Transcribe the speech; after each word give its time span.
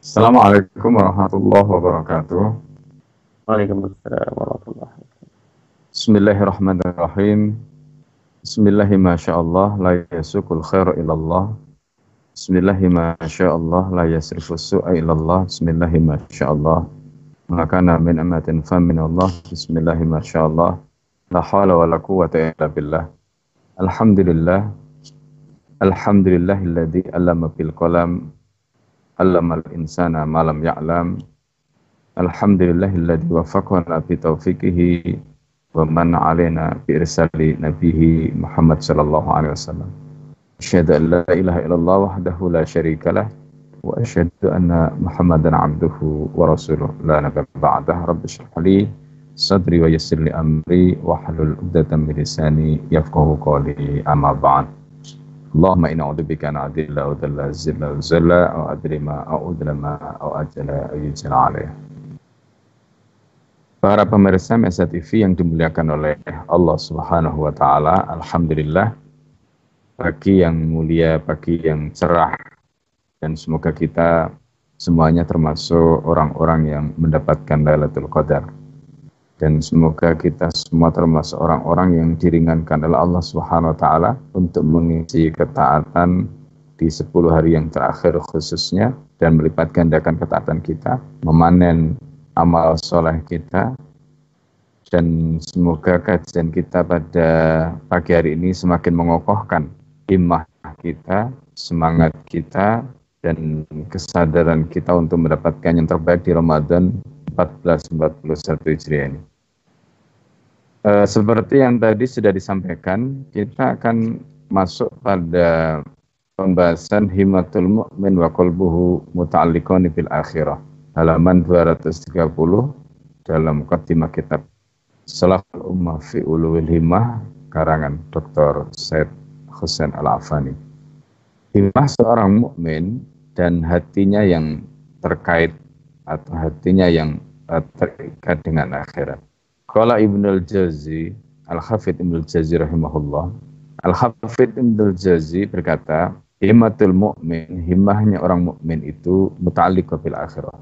Assalamualaikum 0.00 0.96
warahmatullahi 0.96 1.68
wabarakatuh. 1.76 2.56
Waalaikumsalam 3.44 4.32
warahmatullahi 4.32 4.96
wabarakatuh. 4.96 5.28
Bismillahirrahmanirrahim. 5.92 7.60
Bismillahi 8.40 8.96
masyaallah 8.96 9.76
la 9.76 10.00
yasukul 10.08 10.64
khairu 10.64 10.96
ilallah. 10.96 11.52
Bismillahi 12.32 12.88
masyaallah 12.88 13.92
la 13.92 14.08
yasrifu 14.08 14.56
su'a 14.56 14.96
ilallah. 14.96 15.44
Bismillahi 15.44 16.00
masyaallah. 16.00 16.88
Maka 17.52 17.84
min 17.84 18.24
amatin 18.24 18.64
fa 18.64 18.80
min 18.80 18.96
Allah. 18.96 19.28
Bismillahi 19.52 20.08
masyaallah. 20.08 20.80
La 21.28 21.44
hawla 21.44 21.76
wa 21.76 21.84
la 21.84 22.00
quwwata 22.00 22.40
illa 22.56 22.72
billah. 22.72 23.04
Alhamdulillah. 23.76 24.64
Alhamdulillahilladzi 25.84 27.12
allama 27.12 27.52
bil 27.52 27.76
qalam. 27.76 28.39
علم 29.20 29.52
الإنسان 29.52 30.22
ما 30.22 30.40
لم 30.48 30.64
يعلم. 30.64 31.18
الحمد 32.18 32.62
لله 32.62 32.92
الذي 33.04 33.28
وفقنا 33.28 34.02
بتوفيقه 34.08 34.80
ومن 35.76 36.14
علينا 36.14 36.64
بإرسال 36.88 37.36
نبيه 37.36 38.32
محمد 38.32 38.80
صلى 38.80 39.02
الله 39.02 39.24
عليه 39.32 39.50
وسلم. 39.50 39.90
أشهد 40.60 40.90
أن 40.90 41.02
لا 41.12 41.24
إله 41.28 41.56
إلا 41.68 41.76
الله 41.76 41.96
وحده 41.98 42.38
لا 42.50 42.64
شريك 42.64 43.04
له 43.12 43.28
وأشهد 43.84 44.32
أن 44.44 44.90
محمدا 45.04 45.56
عبده 45.56 45.96
ورسوله. 46.34 46.90
لا 47.04 47.20
نبي 47.20 47.44
بعده. 47.60 47.96
رب 48.08 48.24
اشرح 48.24 48.52
لي 48.58 48.88
صدري 49.36 49.80
ويسر 49.80 50.18
لي 50.24 50.32
أمري 50.32 50.98
واحلل 51.04 51.56
عقدة 51.60 51.96
من 51.96 52.16
لساني 52.16 52.80
يفقه 52.90 53.38
قولي. 53.40 54.00
أما 54.08 54.32
بعد. 54.32 54.79
Allahumma 55.50 55.90
inna 55.90 56.06
a'udzubika 56.06 56.54
an 56.54 56.62
adilla 56.62 57.10
wa 57.10 57.14
dalla 57.18 57.50
zilla 57.50 57.90
wa 57.90 57.98
zalla 57.98 58.54
aw 58.54 58.70
adrima 58.70 59.26
aw 59.26 59.50
udlama 59.50 59.98
aw 60.22 60.46
ajala 60.46 60.94
aw 60.94 60.96
yujala 60.96 61.36
alaih. 61.50 61.70
Para 63.82 64.06
pemirsa 64.06 64.54
Mesa 64.60 64.86
TV 64.86 65.26
yang 65.26 65.34
dimuliakan 65.34 65.96
oleh 65.96 66.14
Allah 66.46 66.76
Subhanahu 66.78 67.48
wa 67.48 67.52
taala, 67.56 68.06
alhamdulillah 68.14 68.94
pagi 69.98 70.44
yang 70.44 70.54
mulia, 70.70 71.18
pagi 71.18 71.58
yang 71.64 71.90
cerah, 71.90 72.36
dan 73.18 73.34
semoga 73.34 73.74
kita 73.74 74.30
semuanya 74.78 75.26
termasuk 75.26 76.06
orang-orang 76.06 76.60
yang 76.68 76.84
mendapatkan 76.94 77.58
Lailatul 77.66 78.06
Qadar. 78.06 78.59
Dan 79.40 79.64
semoga 79.64 80.12
kita 80.12 80.52
semua 80.52 80.92
termasuk 80.92 81.40
orang-orang 81.40 81.96
yang 81.96 82.08
diringankan 82.20 82.84
oleh 82.84 82.98
Allah 83.00 83.24
Subhanahu 83.24 83.72
wa 83.72 83.78
taala 83.80 84.10
untuk 84.36 84.60
mengisi 84.68 85.32
ketaatan 85.32 86.28
di 86.76 86.92
10 86.92 87.08
hari 87.32 87.56
yang 87.56 87.72
terakhir 87.72 88.20
khususnya 88.20 88.92
dan 89.16 89.40
melipat 89.40 89.72
gandakan 89.72 90.20
ketaatan 90.20 90.60
kita, 90.60 91.00
memanen 91.24 91.96
amal 92.36 92.76
soleh 92.84 93.16
kita, 93.24 93.72
dan 94.92 95.36
semoga 95.40 95.96
kajian 96.04 96.52
kita 96.52 96.84
pada 96.84 97.28
pagi 97.88 98.12
hari 98.12 98.36
ini 98.36 98.52
semakin 98.52 98.92
mengokohkan 98.92 99.72
himmah 100.08 100.44
kita, 100.84 101.32
semangat 101.56 102.12
kita, 102.28 102.84
dan 103.24 103.64
kesadaran 103.88 104.68
kita 104.68 104.96
untuk 104.96 105.20
mendapatkan 105.20 105.76
yang 105.76 105.88
terbaik 105.88 106.24
di 106.24 106.32
Ramadan 106.32 106.96
1441 107.38 108.68
Hijriah 108.68 109.06
ini. 109.14 109.29
E, 110.80 111.04
seperti 111.04 111.60
yang 111.60 111.76
tadi 111.76 112.08
sudah 112.08 112.32
disampaikan, 112.32 113.28
kita 113.36 113.76
akan 113.76 114.24
masuk 114.48 114.88
pada 115.04 115.80
pembahasan 116.40 117.12
himatul 117.12 117.68
mu'min 117.68 118.16
wa 118.16 118.32
qalbuhu 118.32 119.04
muta'alliqun 119.12 119.92
bil 119.92 120.08
akhirah. 120.08 120.56
Halaman 120.96 121.44
230 121.44 122.16
dalam 123.28 123.68
khatimah 123.68 124.10
kitab 124.10 124.42
Salah 125.04 125.42
Ummah 125.58 126.00
fi 126.00 126.22
Ulul 126.24 126.64
Himmah 126.64 127.20
karangan 127.52 127.98
Dr. 128.14 128.70
Said 128.72 129.10
Hussein 129.52 129.90
Al-Afani. 129.92 130.54
Himmah 131.52 131.86
seorang 131.98 132.46
mukmin 132.46 133.02
dan 133.34 133.60
hatinya 133.66 134.22
yang 134.22 134.62
terkait 135.02 135.50
atau 136.06 136.34
hatinya 136.38 136.86
yang 136.86 137.18
uh, 137.50 137.62
terikat 137.74 138.38
dengan 138.46 138.70
akhirat. 138.80 139.18
Qala 139.70 140.02
Ibnu 140.02 140.26
Al-Jazi, 140.26 141.14
Al-Hafidh 141.46 142.02
Ibnu 142.02 142.26
Al-Jazi 142.26 142.58
rahimahullah, 142.58 143.30
Al-Hafidh 143.86 144.58
Ibnu 144.58 144.90
Al-Jazi 144.90 145.46
berkata, 145.46 146.10
himmatul 146.42 146.90
mukmin, 146.90 147.62
himmahnya 147.70 148.18
orang 148.18 148.50
mukmin 148.50 148.82
itu 148.82 149.30
muta'alliq 149.38 149.94
bil 150.02 150.18
akhirah. 150.18 150.58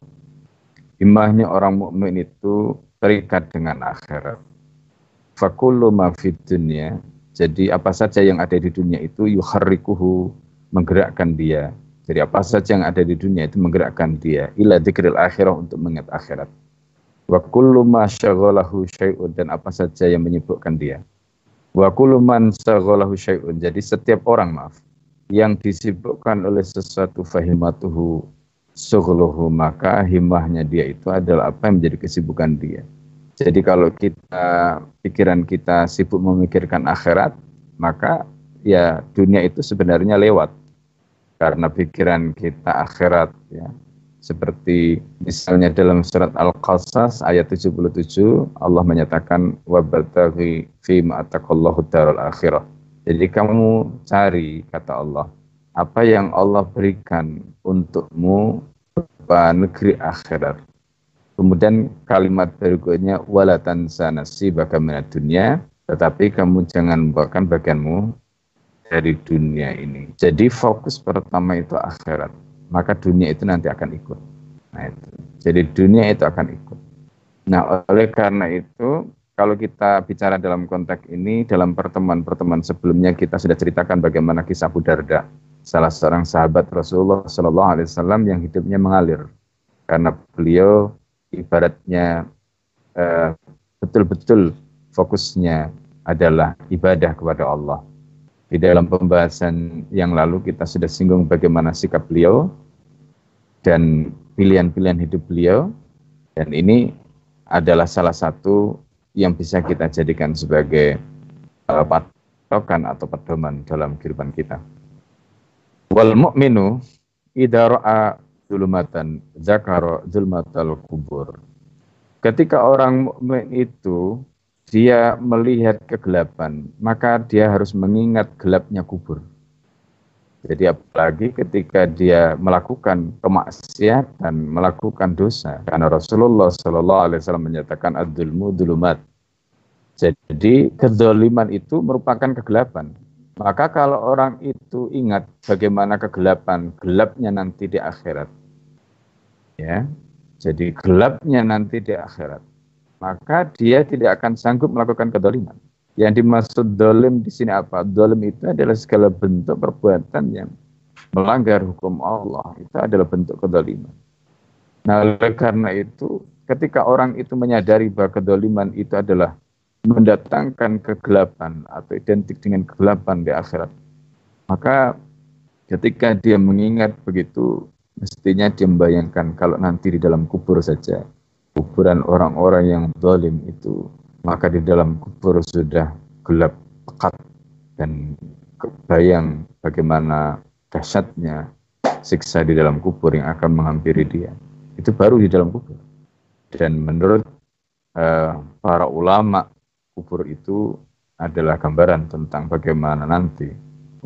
Himmahnya 1.01 1.49
orang 1.49 1.79
mukmin 1.79 2.21
itu 2.21 2.75
terikat 2.99 3.49
dengan 3.55 3.81
akhirat. 3.87 4.43
Fakullu 5.39 5.95
ma 5.95 6.11
fid 6.19 6.35
dunya 6.43 6.99
jadi 7.31 7.71
apa 7.71 7.95
saja 7.95 8.19
yang 8.19 8.43
ada 8.43 8.59
di 8.59 8.67
dunia 8.67 8.99
itu 8.99 9.31
yuharrikuhu 9.31 10.35
menggerakkan 10.75 11.39
dia. 11.39 11.71
Jadi 12.03 12.19
apa 12.19 12.43
saja 12.43 12.75
yang 12.75 12.83
ada 12.83 12.99
di 13.07 13.15
dunia 13.15 13.47
itu 13.47 13.63
menggerakkan 13.63 14.19
dia 14.19 14.51
ila 14.59 14.83
dzikril 14.83 15.15
akhirah 15.15 15.55
untuk 15.55 15.79
mengingat 15.79 16.11
akhirat. 16.11 16.51
Wa 17.28 17.44
kullu 17.44 17.84
ma 17.84 18.09
syaghalahu 18.09 18.89
syai'un 18.89 19.37
dan 19.37 19.53
apa 19.53 19.69
saja 19.69 20.09
yang 20.09 20.25
menyibukkan 20.25 20.81
dia. 20.81 21.05
Wa 21.77 21.93
kullu 21.93 22.16
man 22.25 22.50
syaghalahu 22.56 23.12
syai'un. 23.12 23.61
Jadi 23.61 23.84
setiap 23.84 24.25
orang 24.25 24.56
maaf 24.56 24.81
yang 25.28 25.61
disibukkan 25.61 26.49
oleh 26.49 26.65
sesuatu 26.65 27.21
fahimatuhu 27.21 28.25
sughluhu 28.72 29.53
maka 29.53 30.06
himmahnya 30.06 30.65
dia 30.65 30.88
itu 30.88 31.12
adalah 31.12 31.53
apa 31.53 31.69
yang 31.69 31.84
menjadi 31.84 32.09
kesibukan 32.09 32.56
dia. 32.56 32.81
Jadi 33.38 33.61
kalau 33.62 33.93
kita 33.94 34.81
pikiran 35.05 35.47
kita 35.47 35.87
sibuk 35.87 36.19
memikirkan 36.19 36.91
akhirat, 36.91 37.37
maka 37.78 38.27
ya 38.67 39.05
dunia 39.15 39.47
itu 39.47 39.62
sebenarnya 39.62 40.19
lewat 40.19 40.50
karena 41.38 41.71
pikiran 41.71 42.34
kita 42.34 42.83
akhirat 42.88 43.31
ya. 43.53 43.69
Seperti 44.28 45.00
misalnya 45.25 45.72
dalam 45.72 46.05
surat 46.05 46.37
Al-Qasas 46.37 47.25
ayat 47.25 47.49
77 47.49 47.97
Allah 48.61 48.84
menyatakan 48.84 49.56
wabataghi 49.65 50.69
fi 50.84 51.00
ma'atakallahu 51.00 51.89
darul 51.89 52.21
akhirah. 52.21 52.61
Jadi 53.09 53.25
kamu 53.33 53.88
cari 54.05 54.69
kata 54.69 55.00
Allah 55.00 55.33
apa 55.72 56.05
yang 56.05 56.28
Allah 56.37 56.61
berikan 56.61 57.41
untukmu 57.65 58.61
berupa 58.93 59.56
negeri 59.56 59.97
akhirat 59.97 60.61
Kemudian 61.38 61.87
kalimat 62.11 62.50
berikutnya 62.59 63.22
walatan 63.31 63.87
sanasi 63.87 64.50
bagaimana 64.50 65.06
dunia, 65.06 65.62
tetapi 65.87 66.34
kamu 66.34 66.67
jangan 66.67 67.15
membawakan 67.15 67.47
bagianmu 67.47 68.11
dari 68.91 69.15
dunia 69.22 69.71
ini. 69.78 70.11
Jadi 70.19 70.50
fokus 70.50 70.99
pertama 70.99 71.62
itu 71.62 71.78
akhirat, 71.78 72.34
maka 72.69 72.97
dunia 72.97 73.33
itu 73.33 73.45
nanti 73.49 73.69
akan 73.69 73.97
ikut. 73.97 74.19
Nah 74.77 74.83
itu. 74.89 75.09
Jadi 75.43 75.61
dunia 75.73 76.05
itu 76.12 76.25
akan 76.25 76.47
ikut. 76.53 76.79
Nah 77.49 77.84
oleh 77.89 78.06
karena 78.12 78.49
itu 78.53 79.09
kalau 79.39 79.55
kita 79.55 80.03
bicara 80.03 80.34
dalam 80.37 80.67
konteks 80.67 81.06
ini 81.09 81.47
dalam 81.47 81.73
pertemuan-pertemuan 81.73 82.61
sebelumnya 82.61 83.15
kita 83.15 83.39
sudah 83.39 83.55
ceritakan 83.55 84.03
bagaimana 84.03 84.43
kisah 84.43 84.67
Abu 84.67 84.83
Darda, 84.83 85.25
salah 85.62 85.89
seorang 85.95 86.27
sahabat 86.27 86.67
Rasulullah 86.75 87.23
Shallallahu 87.25 87.71
Alaihi 87.79 87.87
Wasallam 87.87 88.21
yang 88.27 88.43
hidupnya 88.43 88.83
mengalir 88.83 89.31
karena 89.87 90.11
beliau 90.35 90.93
ibaratnya 91.33 92.29
betul 92.93 92.99
eh, 92.99 93.31
betul-betul 93.79 94.41
fokusnya 94.91 95.71
adalah 96.03 96.59
ibadah 96.73 97.15
kepada 97.15 97.47
Allah. 97.47 97.79
Di 98.49 98.57
dalam 98.57 98.89
pembahasan 98.89 99.85
yang 99.93 100.17
lalu 100.17 100.41
kita 100.41 100.65
sudah 100.65 100.89
singgung 100.89 101.29
bagaimana 101.29 101.77
sikap 101.77 102.09
beliau 102.09 102.49
dan 103.61 104.09
pilihan-pilihan 104.41 105.05
hidup 105.05 105.21
beliau 105.29 105.69
dan 106.33 106.56
ini 106.56 106.97
adalah 107.45 107.85
salah 107.85 108.17
satu 108.17 108.81
yang 109.12 109.37
bisa 109.37 109.61
kita 109.61 109.93
jadikan 109.93 110.33
sebagai 110.33 110.97
uh, 111.69 111.85
patokan 111.85 112.89
atau 112.89 113.05
pedoman 113.05 113.67
dalam 113.69 114.00
kehidupan 114.00 114.33
kita. 114.33 114.56
Wal 115.93 116.17
mu'minu 116.17 116.81
idza 117.37 117.69
ra'a 117.69 118.17
zulmatan 118.49 119.21
zakaro 119.37 120.09
zulmatal 120.09 120.81
kubur. 120.89 121.37
Ketika 122.19 122.65
orang 122.65 123.06
mukmin 123.12 123.47
itu 123.55 124.19
dia 124.69 125.17
melihat 125.17 125.81
kegelapan, 125.88 126.69
maka 126.76 127.17
dia 127.20 127.49
harus 127.49 127.73
mengingat 127.73 128.29
gelapnya 128.37 128.85
kubur. 128.85 129.25
Jadi 130.47 130.70
apalagi 130.70 131.35
ketika 131.35 131.85
dia 131.85 132.38
melakukan 132.38 133.11
kemaksiatan, 133.20 134.32
melakukan 134.32 135.19
dosa. 135.19 135.61
Karena 135.67 135.91
Rasulullah 135.91 136.49
Shallallahu 136.55 137.05
Alaihi 137.11 137.20
Wasallam 137.20 137.47
menyatakan 137.50 137.99
adulmu 137.99 138.55
dulumat. 138.55 139.03
Jadi 139.99 140.70
kedoliman 140.79 141.50
itu 141.50 141.82
merupakan 141.82 142.31
kegelapan. 142.38 142.94
Maka 143.35 143.70
kalau 143.70 143.99
orang 143.99 144.38
itu 144.43 144.91
ingat 144.94 145.26
bagaimana 145.47 145.99
kegelapan, 145.99 146.70
gelapnya 146.79 147.31
nanti 147.35 147.67
di 147.70 147.79
akhirat, 147.79 148.31
Ya. 149.59 149.91
Jadi 150.38 150.70
gelapnya 150.70 151.43
nanti 151.43 151.82
di 151.82 151.91
akhirat. 151.99 152.48
Maka 152.99 153.47
dia 153.55 153.87
tidak 153.87 154.19
akan 154.19 154.35
sanggup 154.35 154.75
melakukan 154.75 155.15
kedoliman. 155.15 155.55
Yang 155.99 156.23
dimaksud 156.23 156.67
dolim 156.79 157.23
di 157.23 157.31
sini 157.31 157.50
apa? 157.50 157.83
Dolim 157.83 158.23
itu 158.27 158.47
adalah 158.47 158.75
segala 158.79 159.11
bentuk 159.11 159.59
perbuatan 159.59 160.25
yang 160.31 160.50
melanggar 161.15 161.62
hukum 161.62 161.99
Allah. 162.03 162.55
Itu 162.59 162.77
adalah 162.79 163.06
bentuk 163.06 163.39
kedoliman. 163.43 163.91
Nah, 164.87 165.03
oleh 165.03 165.35
karena 165.35 165.75
itu, 165.75 166.23
ketika 166.47 166.87
orang 166.87 167.19
itu 167.19 167.35
menyadari 167.35 167.91
bahwa 167.91 168.15
kedoliman 168.15 168.71
itu 168.79 168.95
adalah 168.95 169.35
mendatangkan 169.87 170.83
kegelapan 170.83 171.62
atau 171.71 171.93
identik 171.94 172.43
dengan 172.43 172.67
kegelapan 172.67 173.23
di 173.23 173.31
akhirat, 173.31 173.71
maka 174.51 174.99
ketika 175.69 176.17
dia 176.17 176.41
mengingat 176.41 176.97
begitu, 177.05 177.69
mestinya 178.01 178.49
dia 178.49 178.67
membayangkan 178.67 179.37
kalau 179.37 179.61
nanti 179.61 179.94
di 179.94 180.01
dalam 180.01 180.25
kubur 180.25 180.59
saja, 180.65 181.05
kuburan 181.58 182.06
orang-orang 182.06 182.64
yang 182.70 182.84
dolim 183.02 183.43
itu, 183.50 183.90
maka 184.22 184.46
di 184.46 184.62
dalam 184.62 185.02
kubur 185.02 185.43
sudah 185.43 185.90
gelap 186.22 186.55
pekat 186.87 187.19
dan 187.75 188.14
kebayang 188.62 189.43
bagaimana 189.58 190.38
dahsyatnya 190.70 191.50
siksa 192.06 192.46
di 192.46 192.55
dalam 192.55 192.78
kubur 192.78 193.10
yang 193.10 193.26
akan 193.26 193.58
menghampiri 193.58 194.06
dia. 194.06 194.31
Itu 194.78 194.94
baru 194.94 195.19
di 195.19 195.26
dalam 195.26 195.50
kubur. 195.50 195.75
Dan 196.55 196.78
menurut 196.78 197.26
uh, 197.99 198.38
para 198.62 198.87
ulama, 198.87 199.50
kubur 199.99 200.22
itu 200.31 200.78
adalah 201.19 201.58
gambaran 201.58 202.06
tentang 202.06 202.46
bagaimana 202.46 203.02
nanti 203.02 203.50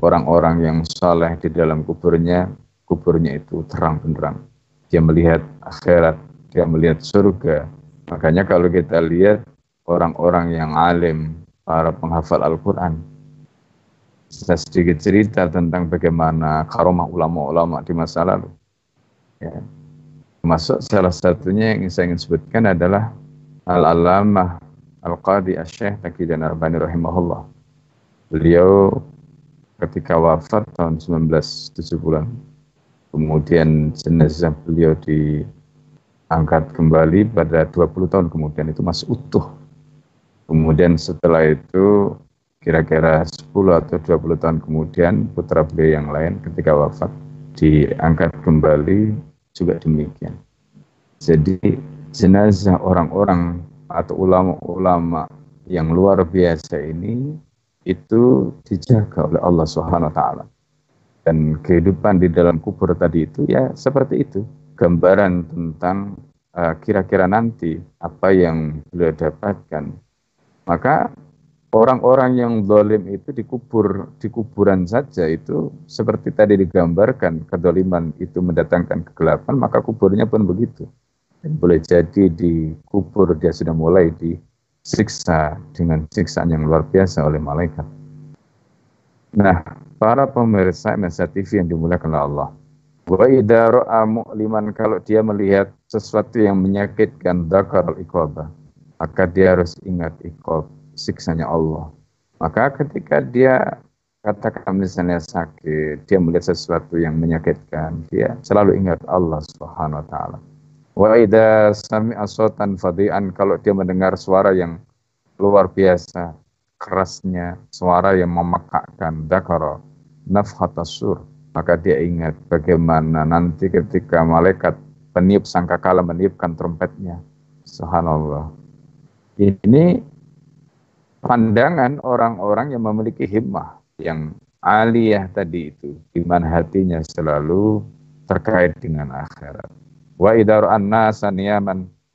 orang-orang 0.00 0.56
yang 0.64 0.78
saleh 0.88 1.36
di 1.36 1.52
dalam 1.52 1.84
kuburnya, 1.84 2.48
kuburnya 2.88 3.36
itu 3.36 3.60
terang 3.68 4.00
benderang. 4.00 4.40
Dia 4.88 5.04
melihat 5.04 5.44
akhirat, 5.60 6.16
dia 6.52 6.68
melihat 6.68 7.00
surga. 7.00 7.66
Makanya 8.12 8.44
kalau 8.44 8.68
kita 8.68 9.00
lihat 9.00 9.42
orang-orang 9.88 10.52
yang 10.52 10.76
alim, 10.76 11.42
para 11.64 11.90
penghafal 11.90 12.44
Al-Quran, 12.44 13.00
saya 14.28 14.60
sedikit 14.60 15.00
cerita 15.00 15.48
tentang 15.48 15.88
bagaimana 15.88 16.68
karomah 16.68 17.08
ulama-ulama 17.08 17.80
di 17.84 17.92
masa 17.96 18.24
lalu. 18.24 18.48
Ya. 19.40 19.60
Masuk 20.42 20.82
salah 20.84 21.14
satunya 21.14 21.76
yang 21.76 21.86
saya 21.88 22.12
ingin 22.12 22.20
sebutkan 22.20 22.66
adalah 22.66 23.14
Al-Alamah 23.64 24.58
Al-Qadi 25.06 25.54
Asyih 25.54 25.96
Taqidan 26.02 26.42
Arbani 26.42 26.82
rahimahullah. 26.82 27.46
Beliau 28.32 28.90
ketika 29.82 30.18
wafat 30.18 30.66
tahun 30.78 30.98
1970-an. 30.98 32.26
Kemudian 33.12 33.92
jenazah 33.92 34.56
beliau 34.64 34.96
diangkat 36.32 36.72
kembali 36.72 37.28
pada 37.28 37.68
20 37.68 38.08
tahun 38.08 38.26
kemudian 38.32 38.72
itu 38.72 38.80
masih 38.80 39.04
utuh. 39.12 39.52
Kemudian 40.48 40.96
setelah 40.96 41.44
itu 41.44 42.16
kira-kira 42.64 43.20
10 43.28 43.52
atau 43.52 44.00
20 44.00 44.40
tahun 44.40 44.58
kemudian 44.64 45.28
putra 45.36 45.60
beliau 45.60 46.00
yang 46.00 46.08
lain 46.08 46.40
ketika 46.40 46.72
wafat 46.72 47.12
diangkat 47.60 48.32
kembali 48.40 49.12
juga 49.52 49.76
demikian. 49.76 50.32
Jadi 51.20 51.60
jenazah 52.16 52.80
orang-orang 52.80 53.60
atau 53.92 54.24
ulama-ulama 54.24 55.28
yang 55.68 55.92
luar 55.92 56.24
biasa 56.24 56.80
ini 56.80 57.36
itu 57.84 58.48
dijaga 58.64 59.28
oleh 59.28 59.40
Allah 59.44 59.68
Subhanahu 59.68 60.08
wa 60.08 60.16
taala. 60.16 60.44
Dan 61.28 61.60
kehidupan 61.60 62.24
di 62.24 62.32
dalam 62.32 62.56
kubur 62.56 62.96
tadi 62.96 63.28
itu 63.28 63.44
ya 63.52 63.68
seperti 63.76 64.24
itu, 64.24 64.40
gambaran 64.82 65.46
tentang 65.46 66.18
uh, 66.58 66.74
kira-kira 66.82 67.30
nanti 67.30 67.78
apa 68.02 68.34
yang 68.34 68.82
beliau 68.90 69.14
dapatkan. 69.14 69.94
Maka 70.66 71.14
orang-orang 71.70 72.32
yang 72.34 72.52
dolim 72.66 73.06
itu 73.06 73.30
dikubur 73.30 74.10
di 74.18 74.26
kuburan 74.26 74.90
saja 74.90 75.30
itu 75.30 75.70
seperti 75.86 76.34
tadi 76.34 76.58
digambarkan 76.58 77.46
kedoliman 77.46 78.10
itu 78.18 78.42
mendatangkan 78.42 79.06
kegelapan 79.06 79.56
maka 79.56 79.80
kuburnya 79.80 80.28
pun 80.28 80.44
begitu 80.44 80.84
dan 81.40 81.56
boleh 81.56 81.80
jadi 81.80 82.28
di 82.28 82.76
kubur 82.86 83.34
dia 83.40 83.50
sudah 83.50 83.72
mulai 83.72 84.12
di 84.14 84.36
siksa 84.82 85.58
dengan 85.74 86.06
siksaan 86.10 86.50
yang 86.50 86.66
luar 86.66 86.82
biasa 86.86 87.22
oleh 87.22 87.38
malaikat. 87.38 87.86
Nah, 89.32 89.64
para 89.96 90.28
pemirsa 90.28 90.98
MSA 90.98 91.30
TV 91.30 91.62
yang 91.62 91.70
dimuliakan 91.70 92.10
oleh 92.12 92.22
Allah. 92.28 92.48
Wa 93.02 93.26
idza 93.26 93.66
mu'liman 94.06 94.70
kalau 94.70 95.02
dia 95.02 95.26
melihat 95.26 95.74
sesuatu 95.90 96.38
yang 96.38 96.62
menyakitkan 96.62 97.50
dakar 97.50 97.98
iqabah, 97.98 98.46
maka 99.02 99.26
dia 99.26 99.58
harus 99.58 99.74
ingat 99.82 100.14
iqab, 100.22 100.70
siksanya 100.94 101.50
Allah. 101.50 101.90
Maka 102.38 102.70
ketika 102.78 103.18
dia 103.18 103.82
katakan 104.22 104.78
misalnya 104.78 105.18
sakit, 105.18 106.06
dia 106.06 106.18
melihat 106.22 106.54
sesuatu 106.54 106.94
yang 106.94 107.18
menyakitkan, 107.18 108.06
dia 108.06 108.38
selalu 108.46 108.78
ingat 108.78 109.02
Allah 109.10 109.42
Subhanahu 109.50 109.98
wa 109.98 110.06
taala. 110.06 110.38
Wa 110.94 111.18
idza 111.18 111.74
sami'a 111.74 112.22
sautan 112.30 112.78
fadi'an 112.78 113.34
kalau 113.34 113.58
dia 113.58 113.74
mendengar 113.74 114.14
suara 114.14 114.54
yang 114.54 114.78
luar 115.42 115.66
biasa 115.66 116.38
kerasnya, 116.78 117.58
suara 117.74 118.14
yang 118.14 118.30
memakakkan 118.30 119.26
dakara 119.26 119.82
nafhatasur 120.30 121.31
maka 121.52 121.76
dia 121.76 122.00
ingat 122.00 122.36
bagaimana 122.48 123.28
nanti 123.28 123.68
ketika 123.68 124.24
malaikat 124.24 124.76
peniup 125.12 125.44
sangkakala 125.44 126.00
meniupkan 126.00 126.56
trompetnya. 126.56 127.20
Subhanallah. 127.68 128.52
Ini 129.36 130.00
pandangan 131.20 132.00
orang-orang 132.02 132.74
yang 132.74 132.82
memiliki 132.84 133.28
himmah 133.28 133.80
yang 134.00 134.34
aliyah 134.64 135.28
tadi 135.30 135.72
itu, 135.72 135.96
di 136.12 136.20
mana 136.24 136.48
hatinya 136.48 137.00
selalu 137.04 137.84
terkait 138.26 138.76
dengan 138.80 139.12
akhirat. 139.12 139.68
Wa 140.16 140.36
idar 140.36 140.68
an-nasa 140.68 141.28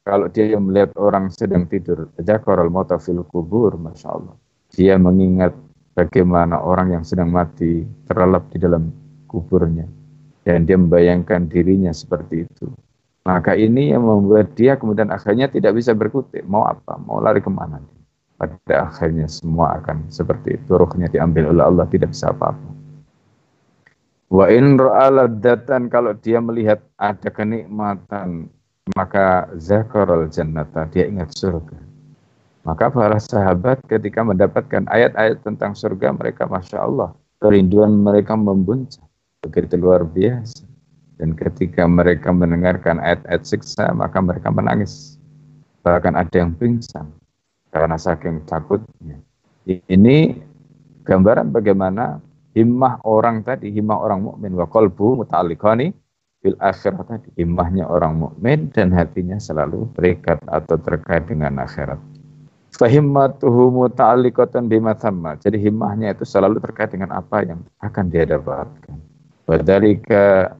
kalau 0.07 0.31
dia 0.31 0.55
melihat 0.55 0.95
orang 0.95 1.27
sedang 1.27 1.67
tidur, 1.67 2.07
jakarul 2.15 2.71
mauta 2.71 2.95
fil 2.95 3.27
kubur, 3.27 3.75
Masya 3.75 4.07
Allah. 4.07 4.35
Dia 4.71 4.95
mengingat 4.95 5.51
bagaimana 5.99 6.63
orang 6.63 6.95
yang 6.95 7.03
sedang 7.03 7.27
mati 7.27 7.83
terlelap 8.07 8.47
di 8.47 8.57
dalam 8.63 8.87
kuburnya. 9.37 9.85
Dan 10.41 10.65
dia 10.65 10.79
membayangkan 10.79 11.45
dirinya 11.45 11.93
seperti 11.93 12.49
itu. 12.49 12.73
Maka 13.27 13.53
ini 13.53 13.91
yang 13.91 14.07
membuat 14.07 14.55
dia 14.55 14.79
kemudian 14.79 15.11
akhirnya 15.11 15.51
tidak 15.51 15.75
bisa 15.77 15.91
berkutik. 15.93 16.47
Mau 16.47 16.63
apa? 16.63 16.95
Mau 16.97 17.19
lari 17.21 17.43
ke 17.43 17.51
mana? 17.51 17.83
Pada 18.39 18.87
akhirnya 18.87 19.27
semua 19.29 19.77
akan 19.77 20.07
seperti 20.09 20.55
itu. 20.55 20.71
Ruhnya 20.73 21.11
diambil 21.11 21.51
oleh 21.51 21.63
Allah, 21.67 21.85
tidak 21.91 22.15
bisa 22.15 22.31
apa-apa. 22.31 22.69
Wa 24.27 24.51
in 24.51 24.75
datan 25.39 25.87
kalau 25.87 26.11
dia 26.15 26.43
melihat 26.43 26.83
ada 26.99 27.31
kenikmatan 27.31 28.51
maka 28.95 29.51
zakarul 29.55 30.27
jannata 30.31 30.87
dia 30.91 31.07
ingat 31.07 31.31
surga. 31.35 31.79
Maka 32.67 32.91
para 32.91 33.15
sahabat 33.19 33.79
ketika 33.87 34.23
mendapatkan 34.27 34.83
ayat-ayat 34.91 35.39
tentang 35.43 35.71
surga 35.71 36.11
mereka 36.11 36.43
masya 36.47 36.83
Allah 36.83 37.15
kerinduan 37.39 37.95
mereka 38.03 38.35
membuncah 38.35 39.06
begitu 39.47 39.79
luar 39.79 40.03
biasa. 40.03 40.67
Dan 41.17 41.33
ketika 41.33 41.89
mereka 41.89 42.29
mendengarkan 42.29 43.01
ayat-ayat 43.01 43.41
siksa 43.41 43.89
maka 43.95 44.21
mereka 44.21 44.53
menangis. 44.53 45.17
Bahkan 45.81 46.13
ada 46.13 46.35
yang 46.35 46.53
pingsan 46.53 47.09
karena 47.73 47.97
saking 47.97 48.45
takutnya. 48.45 49.17
Ini 49.67 50.37
gambaran 51.07 51.51
bagaimana 51.51 52.19
himmah 52.53 53.01
orang 53.07 53.41
tadi, 53.41 53.71
himmah 53.73 53.97
orang 53.97 54.27
mukmin 54.27 54.53
wa 54.55 54.67
qalbu 54.69 55.23
muta'alliqani 55.23 55.95
bil 56.43 56.57
akhirah 56.61 57.03
tadi. 57.07 57.33
Himmahnya 57.39 57.89
orang 57.89 58.19
mukmin 58.19 58.69
dan 58.71 58.93
hatinya 58.93 59.41
selalu 59.41 59.89
terikat 59.97 60.37
atau 60.47 60.77
terkait 60.77 61.25
dengan 61.25 61.63
akhirat. 61.63 61.97
Fahimmatuhu 62.77 63.73
muta'alliqatan 63.73 64.69
bima. 64.69 64.93
Jadi 65.39 65.57
himmahnya 65.57 66.13
itu 66.13 66.27
selalu 66.27 66.61
terkait 66.61 66.93
dengan 66.93 67.15
apa 67.15 67.41
yang 67.41 67.65
akan 67.81 68.05
dia 68.11 68.27
dapatkan. 68.27 69.16
Wadhalika 69.47 70.51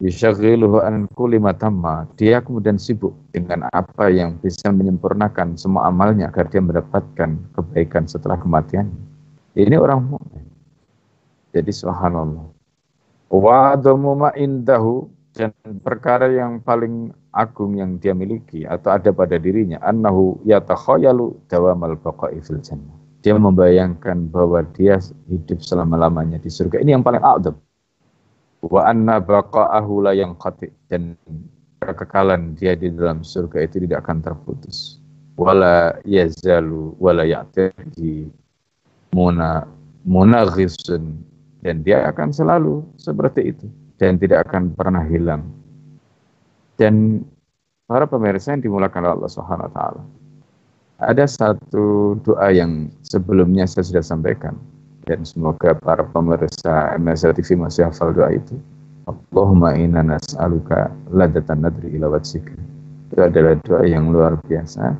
yushaghiluhu 0.00 0.80
an 0.80 1.04
kulli 1.12 1.36
matamma. 1.36 2.08
Dia 2.16 2.40
kemudian 2.40 2.80
sibuk 2.80 3.12
dengan 3.36 3.68
apa 3.68 4.08
yang 4.08 4.40
bisa 4.40 4.72
menyempurnakan 4.72 5.60
semua 5.60 5.92
amalnya 5.92 6.32
agar 6.32 6.48
dia 6.48 6.64
mendapatkan 6.64 7.36
kebaikan 7.52 8.08
setelah 8.08 8.40
kematian. 8.40 8.88
Ini 9.52 9.76
orang 9.76 10.08
mukmin. 10.08 10.48
Jadi 11.52 11.72
subhanallah. 11.72 12.48
Wa 13.28 13.76
ma 13.96 14.30
indahu 14.32 15.08
dan 15.36 15.52
perkara 15.84 16.32
yang 16.32 16.64
paling 16.64 17.12
agung 17.36 17.76
yang 17.76 18.00
dia 18.00 18.16
miliki 18.16 18.64
atau 18.64 18.96
ada 18.96 19.12
pada 19.12 19.36
dirinya 19.36 19.76
annahu 19.84 20.40
yatakhayalu 20.48 21.36
dawamal 21.52 21.92
baqa'i 22.00 22.40
fil 22.40 22.60
jannah. 22.64 22.96
Dia 23.20 23.36
membayangkan 23.36 24.32
bahwa 24.32 24.64
dia 24.72 24.96
hidup 25.28 25.60
selama-lamanya 25.60 26.40
di 26.40 26.48
surga. 26.48 26.80
Ini 26.80 26.96
yang 26.96 27.04
paling 27.04 27.20
a'dam. 27.20 27.65
Wa 28.70 28.82
anna 28.86 29.22
baqa'ahu 29.22 30.06
la 30.06 30.12
yanqati 30.14 30.70
dan 30.90 31.14
kekekalan 31.82 32.58
dia 32.58 32.74
di 32.74 32.90
dalam 32.90 33.22
surga 33.22 33.62
itu 33.66 33.82
tidak 33.86 34.06
akan 34.06 34.22
terputus. 34.22 34.98
Wala 35.36 36.00
yazalu 36.08 36.96
wala 36.96 37.22
ya'tadi 37.26 38.30
muna 39.12 39.68
munaghisun. 40.04 41.22
Dan 41.66 41.82
dia 41.82 42.06
akan 42.06 42.30
selalu 42.30 42.86
seperti 42.94 43.50
itu 43.50 43.66
dan 43.98 44.22
tidak 44.22 44.46
akan 44.46 44.70
pernah 44.70 45.02
hilang. 45.02 45.50
Dan 46.78 47.26
para 47.90 48.06
pemirsa 48.06 48.54
yang 48.54 48.62
dimulakan 48.62 49.02
oleh 49.02 49.14
Allah 49.18 49.32
Subhanahu 49.32 49.66
wa 49.66 49.74
taala 49.74 50.02
ada 50.96 51.24
satu 51.28 52.16
doa 52.24 52.48
yang 52.52 52.88
sebelumnya 53.04 53.68
saya 53.68 53.84
sudah 53.84 54.04
sampaikan 54.04 54.56
dan 55.06 55.22
semoga 55.22 55.70
para 55.78 56.02
pemirsa 56.02 56.98
MSL 56.98 57.38
TV 57.38 57.54
masih 57.54 57.86
hafal 57.86 58.10
doa 58.10 58.34
itu. 58.34 58.58
Allahumma 59.06 59.78
inna 59.78 60.02
nas'aluka 60.02 60.90
ladatan 61.14 61.62
nadri 61.62 61.94
ila 61.94 62.18
wajhika. 62.18 62.50
Itu 63.06 63.22
adalah 63.22 63.54
doa 63.62 63.86
yang 63.86 64.10
luar 64.10 64.34
biasa. 64.42 64.98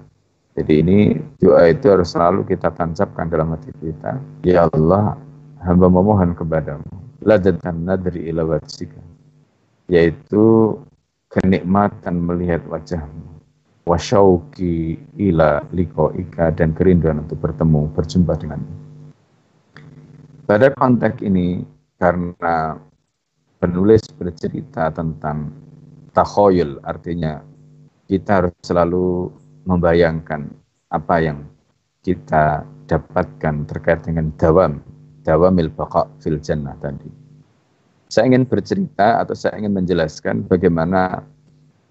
Jadi 0.54 0.72
ini 0.78 0.98
doa 1.42 1.74
itu 1.74 1.90
harus 1.90 2.14
selalu 2.14 2.46
kita 2.46 2.70
tancapkan 2.70 3.26
dalam 3.26 3.50
hati 3.50 3.74
kita. 3.82 4.22
Ya 4.46 4.70
Allah, 4.70 5.18
hamba 5.66 5.90
memohon 5.90 6.38
kepadamu. 6.38 6.86
Ladatan 7.26 7.82
nadri 7.82 8.30
ila 8.30 8.46
wajhika. 8.46 9.02
Yaitu 9.90 10.78
kenikmatan 11.34 12.22
melihat 12.22 12.62
wajahmu. 12.70 13.26
Wasyauki 13.90 15.02
ila 15.18 15.66
ika 16.14 16.54
dan 16.54 16.78
kerinduan 16.78 17.26
untuk 17.26 17.42
bertemu, 17.42 17.90
berjumpa 17.90 18.34
denganmu 18.38 18.85
pada 20.46 20.70
konteks 20.78 21.20
ini, 21.26 21.66
karena 21.98 22.78
penulis 23.58 24.06
bercerita 24.14 24.94
tentang 24.94 25.50
takhoyul, 26.14 26.78
artinya 26.86 27.42
kita 28.06 28.46
harus 28.46 28.54
selalu 28.62 29.34
membayangkan 29.66 30.46
apa 30.94 31.18
yang 31.18 31.42
kita 32.06 32.62
dapatkan 32.86 33.66
terkait 33.66 34.06
dengan 34.06 34.30
dawam, 34.38 34.78
dawamil 35.26 35.66
baqa 35.74 36.06
fil 36.22 36.38
jannah 36.38 36.78
tadi. 36.78 37.10
Saya 38.06 38.30
ingin 38.30 38.46
bercerita 38.46 39.18
atau 39.18 39.34
saya 39.34 39.58
ingin 39.58 39.74
menjelaskan 39.74 40.46
bagaimana 40.46 41.26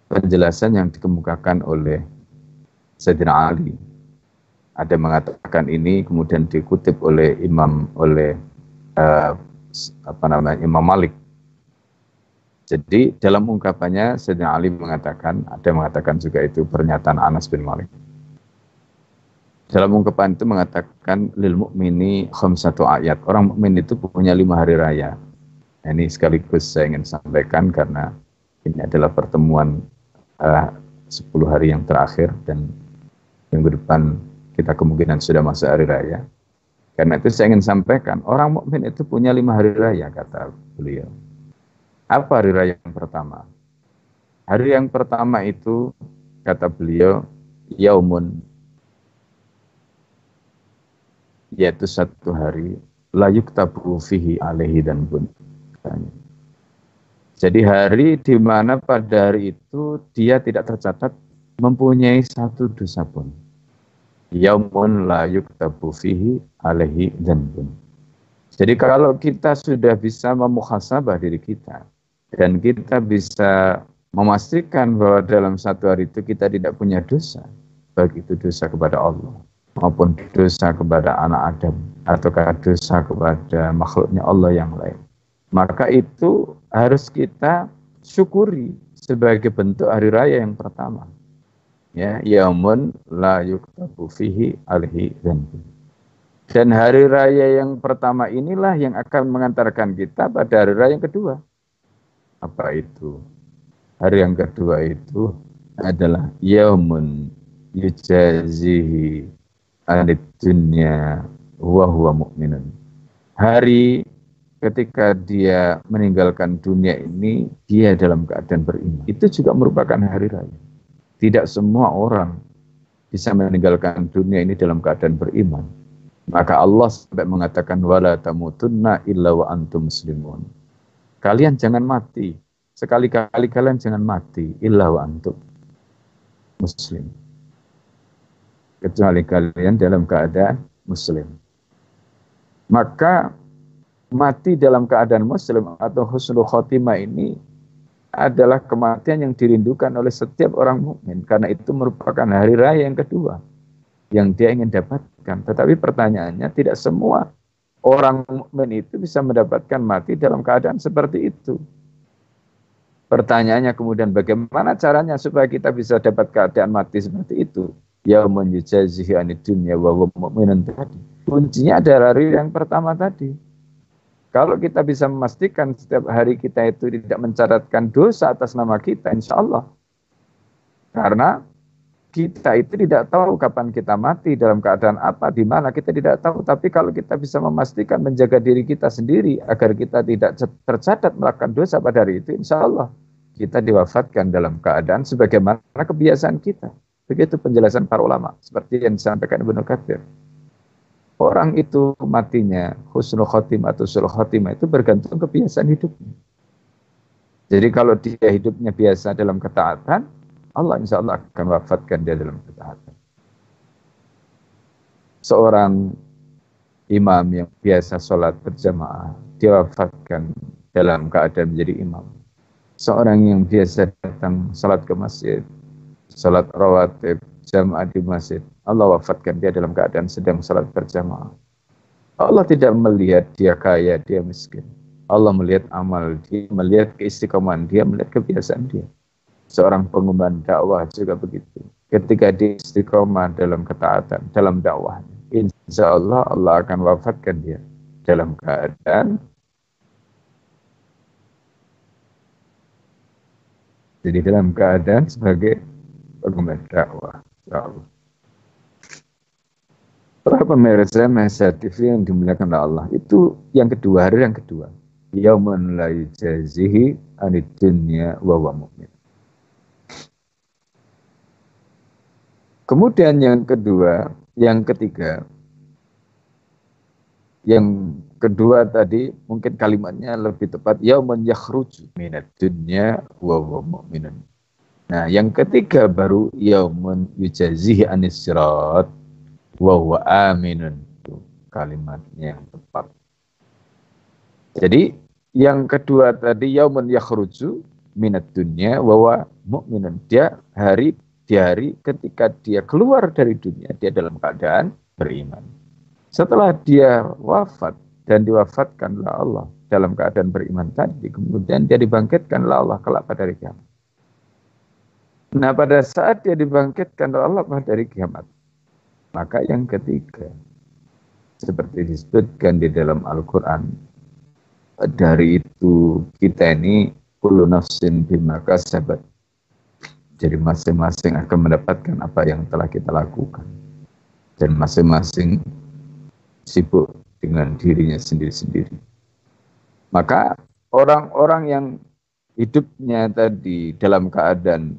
penjelasan 0.08 0.80
yang 0.80 0.88
dikemukakan 0.88 1.60
oleh 1.68 2.00
Sayyidina 2.96 3.52
Ali 3.52 3.76
ada 4.76 4.96
mengatakan 5.00 5.72
ini 5.72 6.04
kemudian 6.04 6.52
dikutip 6.52 7.00
oleh 7.00 7.40
imam 7.40 7.88
oleh 7.96 8.36
uh, 9.00 9.36
apa 10.08 10.26
namanya 10.28 10.60
Imam 10.64 10.84
Malik. 10.84 11.12
Jadi 12.66 13.14
dalam 13.22 13.46
ungkapannya 13.46 14.18
Sayyidina 14.18 14.58
Ali 14.58 14.74
mengatakan, 14.74 15.46
ada 15.54 15.62
yang 15.70 15.86
mengatakan 15.86 16.18
juga 16.18 16.42
itu 16.42 16.66
pernyataan 16.66 17.22
Anas 17.22 17.46
bin 17.46 17.62
Malik. 17.62 17.86
Dalam 19.70 19.94
ungkapan 19.94 20.34
itu 20.34 20.50
mengatakan 20.50 21.30
lil 21.38 21.58
mukmini 21.58 22.30
satu 22.34 22.90
ayat. 22.90 23.22
Orang 23.30 23.54
mukmin 23.54 23.78
itu 23.78 23.94
punya 23.98 24.34
lima 24.34 24.66
hari 24.66 24.78
raya. 24.82 25.14
Nah, 25.86 25.90
ini 25.94 26.10
sekaligus 26.10 26.66
saya 26.66 26.90
ingin 26.90 27.06
sampaikan 27.06 27.70
karena 27.70 28.10
ini 28.66 28.82
adalah 28.82 29.14
pertemuan 29.14 29.86
uh, 30.42 30.66
eh, 30.66 30.70
10 31.14 31.46
hari 31.46 31.70
yang 31.70 31.86
terakhir 31.86 32.34
dan 32.50 32.66
minggu 33.54 33.78
depan 33.78 34.18
kita 34.56 34.72
kemungkinan 34.72 35.20
sudah 35.20 35.44
masuk 35.44 35.68
hari 35.68 35.84
raya. 35.86 36.24
Karena 36.96 37.20
itu 37.20 37.28
saya 37.28 37.52
ingin 37.52 37.60
sampaikan, 37.60 38.24
orang 38.24 38.56
mukmin 38.56 38.88
itu 38.88 39.04
punya 39.04 39.36
lima 39.36 39.52
hari 39.60 39.76
raya, 39.76 40.08
kata 40.08 40.56
beliau. 40.80 41.12
Apa 42.08 42.40
hari 42.40 42.56
raya 42.56 42.74
yang 42.80 42.96
pertama? 42.96 43.44
Hari 44.48 44.68
yang 44.72 44.88
pertama 44.88 45.44
itu, 45.44 45.92
kata 46.48 46.72
beliau, 46.72 47.28
yaumun, 47.76 48.40
yaitu 51.52 51.84
satu 51.84 52.32
hari, 52.32 52.80
layuk 53.12 53.52
tabu 53.52 54.00
fihi 54.00 54.40
alaihi 54.40 54.80
dan 54.80 55.04
bun. 55.04 55.28
Jadi 57.36 57.60
hari 57.68 58.16
di 58.16 58.40
mana 58.40 58.80
pada 58.80 59.30
hari 59.30 59.52
itu 59.52 60.00
dia 60.16 60.40
tidak 60.40 60.72
tercatat 60.72 61.12
mempunyai 61.60 62.24
satu 62.24 62.72
dosa 62.72 63.04
pun 63.04 63.45
yaumun 64.36 65.08
la 65.08 65.24
yuktabu 65.32 65.96
fihi 65.96 66.44
alaihi 66.68 67.16
dzanbun. 67.24 67.72
Jadi 68.52 68.76
kalau 68.76 69.16
kita 69.16 69.56
sudah 69.56 69.96
bisa 69.96 70.36
memuhasabah 70.36 71.20
diri 71.20 71.40
kita 71.40 71.88
dan 72.36 72.60
kita 72.60 73.00
bisa 73.00 73.84
memastikan 74.16 74.96
bahwa 74.96 75.24
dalam 75.24 75.56
satu 75.56 75.92
hari 75.92 76.08
itu 76.08 76.24
kita 76.24 76.52
tidak 76.52 76.76
punya 76.76 77.04
dosa, 77.04 77.44
baik 77.96 78.16
itu 78.16 78.36
dosa 78.40 78.68
kepada 78.68 79.00
Allah 79.00 79.36
maupun 79.76 80.16
dosa 80.32 80.72
kepada 80.72 81.20
anak 81.20 81.60
Adam 81.60 81.76
atau 82.08 82.32
dosa 82.64 83.04
kepada 83.04 83.76
makhluknya 83.76 84.24
Allah 84.24 84.52
yang 84.56 84.72
lain. 84.80 84.96
Maka 85.52 85.92
itu 85.92 86.56
harus 86.72 87.12
kita 87.12 87.68
syukuri 88.04 88.72
sebagai 88.96 89.52
bentuk 89.52 89.92
hari 89.92 90.12
raya 90.12 90.44
yang 90.44 90.56
pertama 90.56 91.08
ya 91.96 92.20
yaumun 92.22 92.92
la 93.08 93.42
yuktabu 93.42 94.12
fihi 94.12 94.60
alhi. 94.68 95.16
Dan 96.46 96.70
hari 96.70 97.10
raya 97.10 97.64
yang 97.64 97.82
pertama 97.82 98.30
inilah 98.30 98.78
yang 98.78 98.94
akan 98.94 99.32
mengantarkan 99.34 99.98
kita 99.98 100.30
pada 100.30 100.54
hari 100.62 100.78
raya 100.78 100.94
yang 100.94 101.02
kedua. 101.02 101.42
Apa 102.44 102.76
itu? 102.78 103.18
Hari 103.98 104.22
yang 104.22 104.36
kedua 104.38 104.84
itu 104.86 105.34
adalah 105.80 106.30
yaumun 106.44 107.32
yujazihi 107.74 109.26
anid 109.90 110.22
dunya 110.38 111.24
huwa 111.58 111.88
huwa 111.90 112.12
mu'minun. 112.28 112.70
Hari 113.36 114.06
ketika 114.62 115.14
dia 115.14 115.80
meninggalkan 115.90 116.58
dunia 116.62 116.98
ini, 117.02 117.50
dia 117.68 117.94
dalam 117.98 118.24
keadaan 118.26 118.64
beriman. 118.64 119.04
Itu 119.10 119.28
juga 119.30 119.52
merupakan 119.54 120.00
hari 120.00 120.30
raya. 120.30 120.65
Tidak 121.16 121.48
semua 121.48 121.92
orang 121.92 122.36
bisa 123.08 123.32
meninggalkan 123.32 124.12
dunia 124.12 124.44
ini 124.44 124.54
dalam 124.60 124.84
keadaan 124.84 125.16
beriman. 125.16 125.64
Maka 126.28 126.58
Allah 126.60 126.90
sampai 126.90 127.24
mengatakan 127.24 127.80
wala 127.86 128.18
tamutunna 128.20 129.00
illa 129.06 129.32
wa 129.32 129.46
antum 129.48 129.88
muslimun. 129.88 130.44
Kalian 131.22 131.56
jangan 131.56 131.86
mati. 131.86 132.36
Sekali-kali 132.76 133.48
kalian 133.48 133.80
jangan 133.80 134.04
mati 134.04 134.52
illa 134.60 134.92
wa 134.92 135.08
antum 135.08 135.38
muslim. 136.60 137.08
Kecuali 138.84 139.22
kalian 139.24 139.80
dalam 139.80 140.04
keadaan 140.04 140.60
muslim. 140.84 141.26
Maka 142.68 143.32
mati 144.12 144.58
dalam 144.58 144.90
keadaan 144.90 145.30
muslim 145.30 145.78
atau 145.78 146.04
husnul 146.10 146.46
khotimah 146.46 146.98
ini 146.98 147.38
adalah 148.16 148.64
kematian 148.64 149.28
yang 149.28 149.34
dirindukan 149.36 149.92
oleh 149.92 150.10
setiap 150.10 150.56
orang 150.56 150.80
mukmin 150.80 151.28
karena 151.28 151.52
itu 151.52 151.76
merupakan 151.76 152.24
hari 152.24 152.56
raya 152.56 152.88
yang 152.88 152.96
kedua 152.96 153.44
yang 154.16 154.32
dia 154.32 154.56
ingin 154.56 154.72
dapatkan. 154.72 155.44
Tetapi 155.44 155.76
pertanyaannya 155.76 156.48
tidak 156.56 156.80
semua 156.80 157.28
orang 157.84 158.24
mukmin 158.26 158.82
itu 158.82 158.96
bisa 158.96 159.20
mendapatkan 159.20 159.78
mati 159.84 160.16
dalam 160.16 160.40
keadaan 160.40 160.80
seperti 160.80 161.30
itu. 161.30 161.60
Pertanyaannya 163.06 163.76
kemudian 163.78 164.10
bagaimana 164.16 164.74
caranya 164.80 165.20
supaya 165.20 165.46
kita 165.46 165.70
bisa 165.70 166.02
dapat 166.02 166.32
keadaan 166.34 166.74
mati 166.74 167.04
seperti 167.04 167.46
itu? 167.46 167.70
Ya 168.06 168.26
yujazihi 168.26 169.14
anid 169.18 169.42
dunya 169.46 169.78
wa 169.78 170.10
mu'minun 170.14 170.66
tadi. 170.66 170.98
Kuncinya 171.26 171.82
adalah 171.82 172.14
hari 172.14 172.34
yang 172.34 172.54
pertama 172.54 172.94
tadi 172.94 173.45
kalau 174.36 174.60
kita 174.60 174.84
bisa 174.84 175.08
memastikan 175.08 175.72
setiap 175.80 176.12
hari 176.12 176.36
kita 176.36 176.68
itu 176.68 176.92
tidak 176.92 177.24
mencatatkan 177.24 177.88
dosa 177.96 178.36
atas 178.36 178.52
nama 178.52 178.76
kita, 178.76 179.16
insya 179.16 179.40
Allah. 179.40 179.64
Karena 180.92 181.40
kita 182.12 182.60
itu 182.60 182.76
tidak 182.84 183.08
tahu 183.16 183.40
kapan 183.40 183.72
kita 183.72 183.96
mati, 183.96 184.36
dalam 184.36 184.60
keadaan 184.60 185.00
apa, 185.00 185.32
di 185.32 185.48
mana, 185.48 185.72
kita 185.72 185.96
tidak 185.96 186.20
tahu. 186.20 186.44
Tapi 186.44 186.68
kalau 186.68 186.92
kita 186.92 187.16
bisa 187.16 187.40
memastikan 187.40 188.04
menjaga 188.04 188.44
diri 188.44 188.68
kita 188.68 188.92
sendiri 188.92 189.40
agar 189.48 189.72
kita 189.72 190.04
tidak 190.04 190.36
tercatat 190.68 191.16
melakukan 191.16 191.56
dosa 191.56 191.80
pada 191.80 192.04
hari 192.04 192.20
itu, 192.20 192.36
insya 192.36 192.60
Allah 192.60 192.92
kita 193.40 193.64
diwafatkan 193.64 194.36
dalam 194.36 194.60
keadaan 194.60 195.08
sebagaimana 195.08 195.64
kebiasaan 195.80 196.44
kita. 196.44 196.76
Begitu 197.08 197.40
penjelasan 197.40 197.88
para 197.88 198.04
ulama, 198.04 198.36
seperti 198.44 198.84
yang 198.84 199.00
disampaikan 199.00 199.48
Ibnu 199.48 199.64
Katsir 199.64 200.04
orang 201.20 201.56
itu 201.56 201.96
matinya 202.04 202.76
husnul 202.92 203.28
khotimah 203.28 203.72
atau 203.72 203.88
sul 203.88 204.08
khotimah 204.08 204.56
itu 204.56 204.68
bergantung 204.68 205.16
kebiasaan 205.16 205.72
hidupnya. 205.72 206.12
Jadi 207.46 207.68
kalau 207.70 207.94
dia 207.96 208.28
hidupnya 208.28 208.74
biasa 208.74 209.14
dalam 209.14 209.38
ketaatan, 209.38 210.10
Allah 210.58 210.76
insya 210.82 211.00
Allah 211.00 211.22
akan 211.22 211.46
wafatkan 211.54 212.02
dia 212.02 212.18
dalam 212.18 212.42
ketaatan. 212.42 212.94
Seorang 215.22 215.94
imam 216.90 217.26
yang 217.34 217.50
biasa 217.62 218.02
sholat 218.02 218.34
berjamaah, 218.42 219.14
dia 219.38 219.62
wafatkan 219.62 220.34
dalam 220.74 221.08
keadaan 221.08 221.54
menjadi 221.54 221.74
imam. 221.82 222.06
Seorang 222.76 223.24
yang 223.24 223.42
biasa 223.48 223.94
datang 224.04 224.52
salat 224.52 224.84
ke 224.84 224.92
masjid, 224.92 225.42
salat 226.12 226.44
rawatib, 226.52 227.24
jamaah 227.48 227.88
di 227.88 228.04
masjid, 228.04 228.44
Allah 228.66 228.98
wafatkan 228.98 229.38
dia 229.38 229.54
dalam 229.54 229.78
keadaan 229.78 230.10
sedang 230.10 230.42
salat 230.42 230.66
berjamaah. 230.74 231.30
Allah 232.18 232.44
tidak 232.48 232.74
melihat 232.74 233.26
dia 233.38 233.54
kaya, 233.54 234.02
dia 234.02 234.26
miskin. 234.26 234.66
Allah 235.06 235.30
melihat 235.30 235.70
amal 235.70 236.18
dia, 236.26 236.50
melihat 236.50 236.98
keistiqomahan 236.98 237.70
dia, 237.70 237.86
melihat 237.86 238.10
kebiasaan 238.10 238.66
dia. 238.74 238.86
Seorang 239.46 239.86
pengumuman 239.94 240.42
dakwah 240.42 240.90
juga 240.90 241.14
begitu. 241.14 241.62
Ketika 241.94 242.34
dia 242.34 242.58
istiqomah 242.58 243.38
dalam 243.38 243.62
ketaatan, 243.62 244.26
dalam 244.34 244.66
dakwahnya, 244.66 245.14
insya 245.30 245.94
Allah 245.94 246.26
Allah 246.34 246.66
akan 246.66 246.82
wafatkan 246.82 247.46
dia 247.46 247.62
dalam 248.02 248.34
keadaan 248.42 249.22
jadi 254.02 254.20
dalam 254.26 254.54
keadaan 254.58 255.06
sebagai 255.06 255.62
pengumuman 256.26 256.62
dakwah. 256.74 257.22
Allah. 257.54 257.86
Para 260.26 260.42
pemirsa 260.42 261.06
Masa 261.06 261.54
TV 261.54 261.94
yang 261.94 262.02
dimuliakan 262.02 262.50
oleh 262.50 262.62
Allah, 262.66 262.86
itu 262.98 263.38
yang 263.54 263.70
kedua, 263.70 264.10
hari 264.10 264.26
yang 264.26 264.34
kedua. 264.34 264.74
Yauman 265.14 265.78
la 265.78 265.94
yujazihi 265.94 266.98
anid 267.22 267.46
wa 268.26 268.34
wa 268.34 268.66
mu'min. 268.66 268.90
Kemudian 272.66 273.22
yang 273.22 273.46
kedua, 273.46 274.10
yang 274.34 274.66
ketiga, 274.66 275.22
yang 277.46 277.94
kedua 278.18 278.66
tadi 278.66 279.14
mungkin 279.30 279.54
kalimatnya 279.54 280.18
lebih 280.18 280.50
tepat 280.58 280.82
yauman 280.82 281.22
yakhruju 281.22 281.94
minad 282.02 282.26
dunya 282.42 282.98
wa 283.22 283.38
wa 283.38 283.62
mu'minun. 283.62 284.26
Nah, 284.90 285.06
yang 285.06 285.30
ketiga 285.30 285.86
baru 285.86 286.34
yauman 286.34 287.14
yujazihi 287.14 287.86
anis 287.86 288.26
sirat 288.26 288.90
wa 289.60 290.00
aminun. 290.06 290.82
Itu 291.02 291.22
kalimatnya 291.52 292.36
yang 292.36 292.44
tepat. 292.52 292.92
Jadi 294.56 294.96
yang 295.36 295.68
kedua 295.68 296.16
tadi 296.16 296.56
yauman 296.56 296.88
yakhruju 296.88 297.60
minad 298.00 298.24
dunya 298.32 298.80
wa 298.80 298.96
wa 298.96 299.16
mu'minun. 299.48 300.00
Dia 300.08 300.36
hari 300.56 300.96
di 301.26 301.36
hari 301.36 301.76
ketika 301.82 302.30
dia 302.46 302.62
keluar 302.62 303.10
dari 303.12 303.34
dunia, 303.36 303.74
dia 303.82 303.90
dalam 303.90 304.16
keadaan 304.22 304.72
beriman. 304.96 305.42
Setelah 306.14 306.56
dia 306.64 307.04
wafat 307.20 307.76
dan 308.08 308.24
diwafatkanlah 308.24 309.12
Allah 309.12 309.46
dalam 309.68 309.98
keadaan 309.98 310.32
beriman 310.32 310.72
tadi, 310.72 311.12
kemudian 311.12 311.68
dia 311.68 311.76
dibangkitkanlah 311.76 312.58
Allah 312.64 312.78
kelak 312.80 313.04
pada 313.10 313.28
hari 313.28 313.36
kiamat. 313.36 313.66
Nah 315.36 315.52
pada 315.52 315.84
saat 315.84 316.24
dia 316.24 316.38
dibangkitkan 316.38 317.12
oleh 317.12 317.26
Allah 317.28 317.44
pada 317.44 317.76
hari 317.76 317.90
kiamat, 317.92 318.24
maka 319.16 319.40
yang 319.48 319.64
ketiga, 319.64 320.28
seperti 321.40 321.88
disebutkan 321.88 322.60
di 322.60 322.68
dalam 322.68 323.08
Al-Quran, 323.08 323.72
dari 325.00 325.40
itu 325.40 326.04
kita 326.20 326.52
ini 326.52 326.92
kullu 327.24 327.48
nafsin 327.48 328.04
bima 328.04 328.44
kasabat 328.44 329.00
jadi 330.16 330.40
masing-masing 330.40 331.20
akan 331.20 331.40
mendapatkan 331.48 331.96
apa 332.00 332.24
yang 332.24 332.48
telah 332.48 332.68
kita 332.72 332.88
lakukan. 332.88 333.44
Dan 334.40 334.56
masing-masing 334.56 335.44
sibuk 336.48 336.92
dengan 337.20 337.56
dirinya 337.60 338.00
sendiri-sendiri. 338.00 338.72
Maka 339.92 340.36
orang-orang 340.72 341.44
yang 341.48 341.66
hidupnya 342.36 343.08
tadi 343.12 343.76
dalam 343.76 344.12
keadaan 344.12 344.76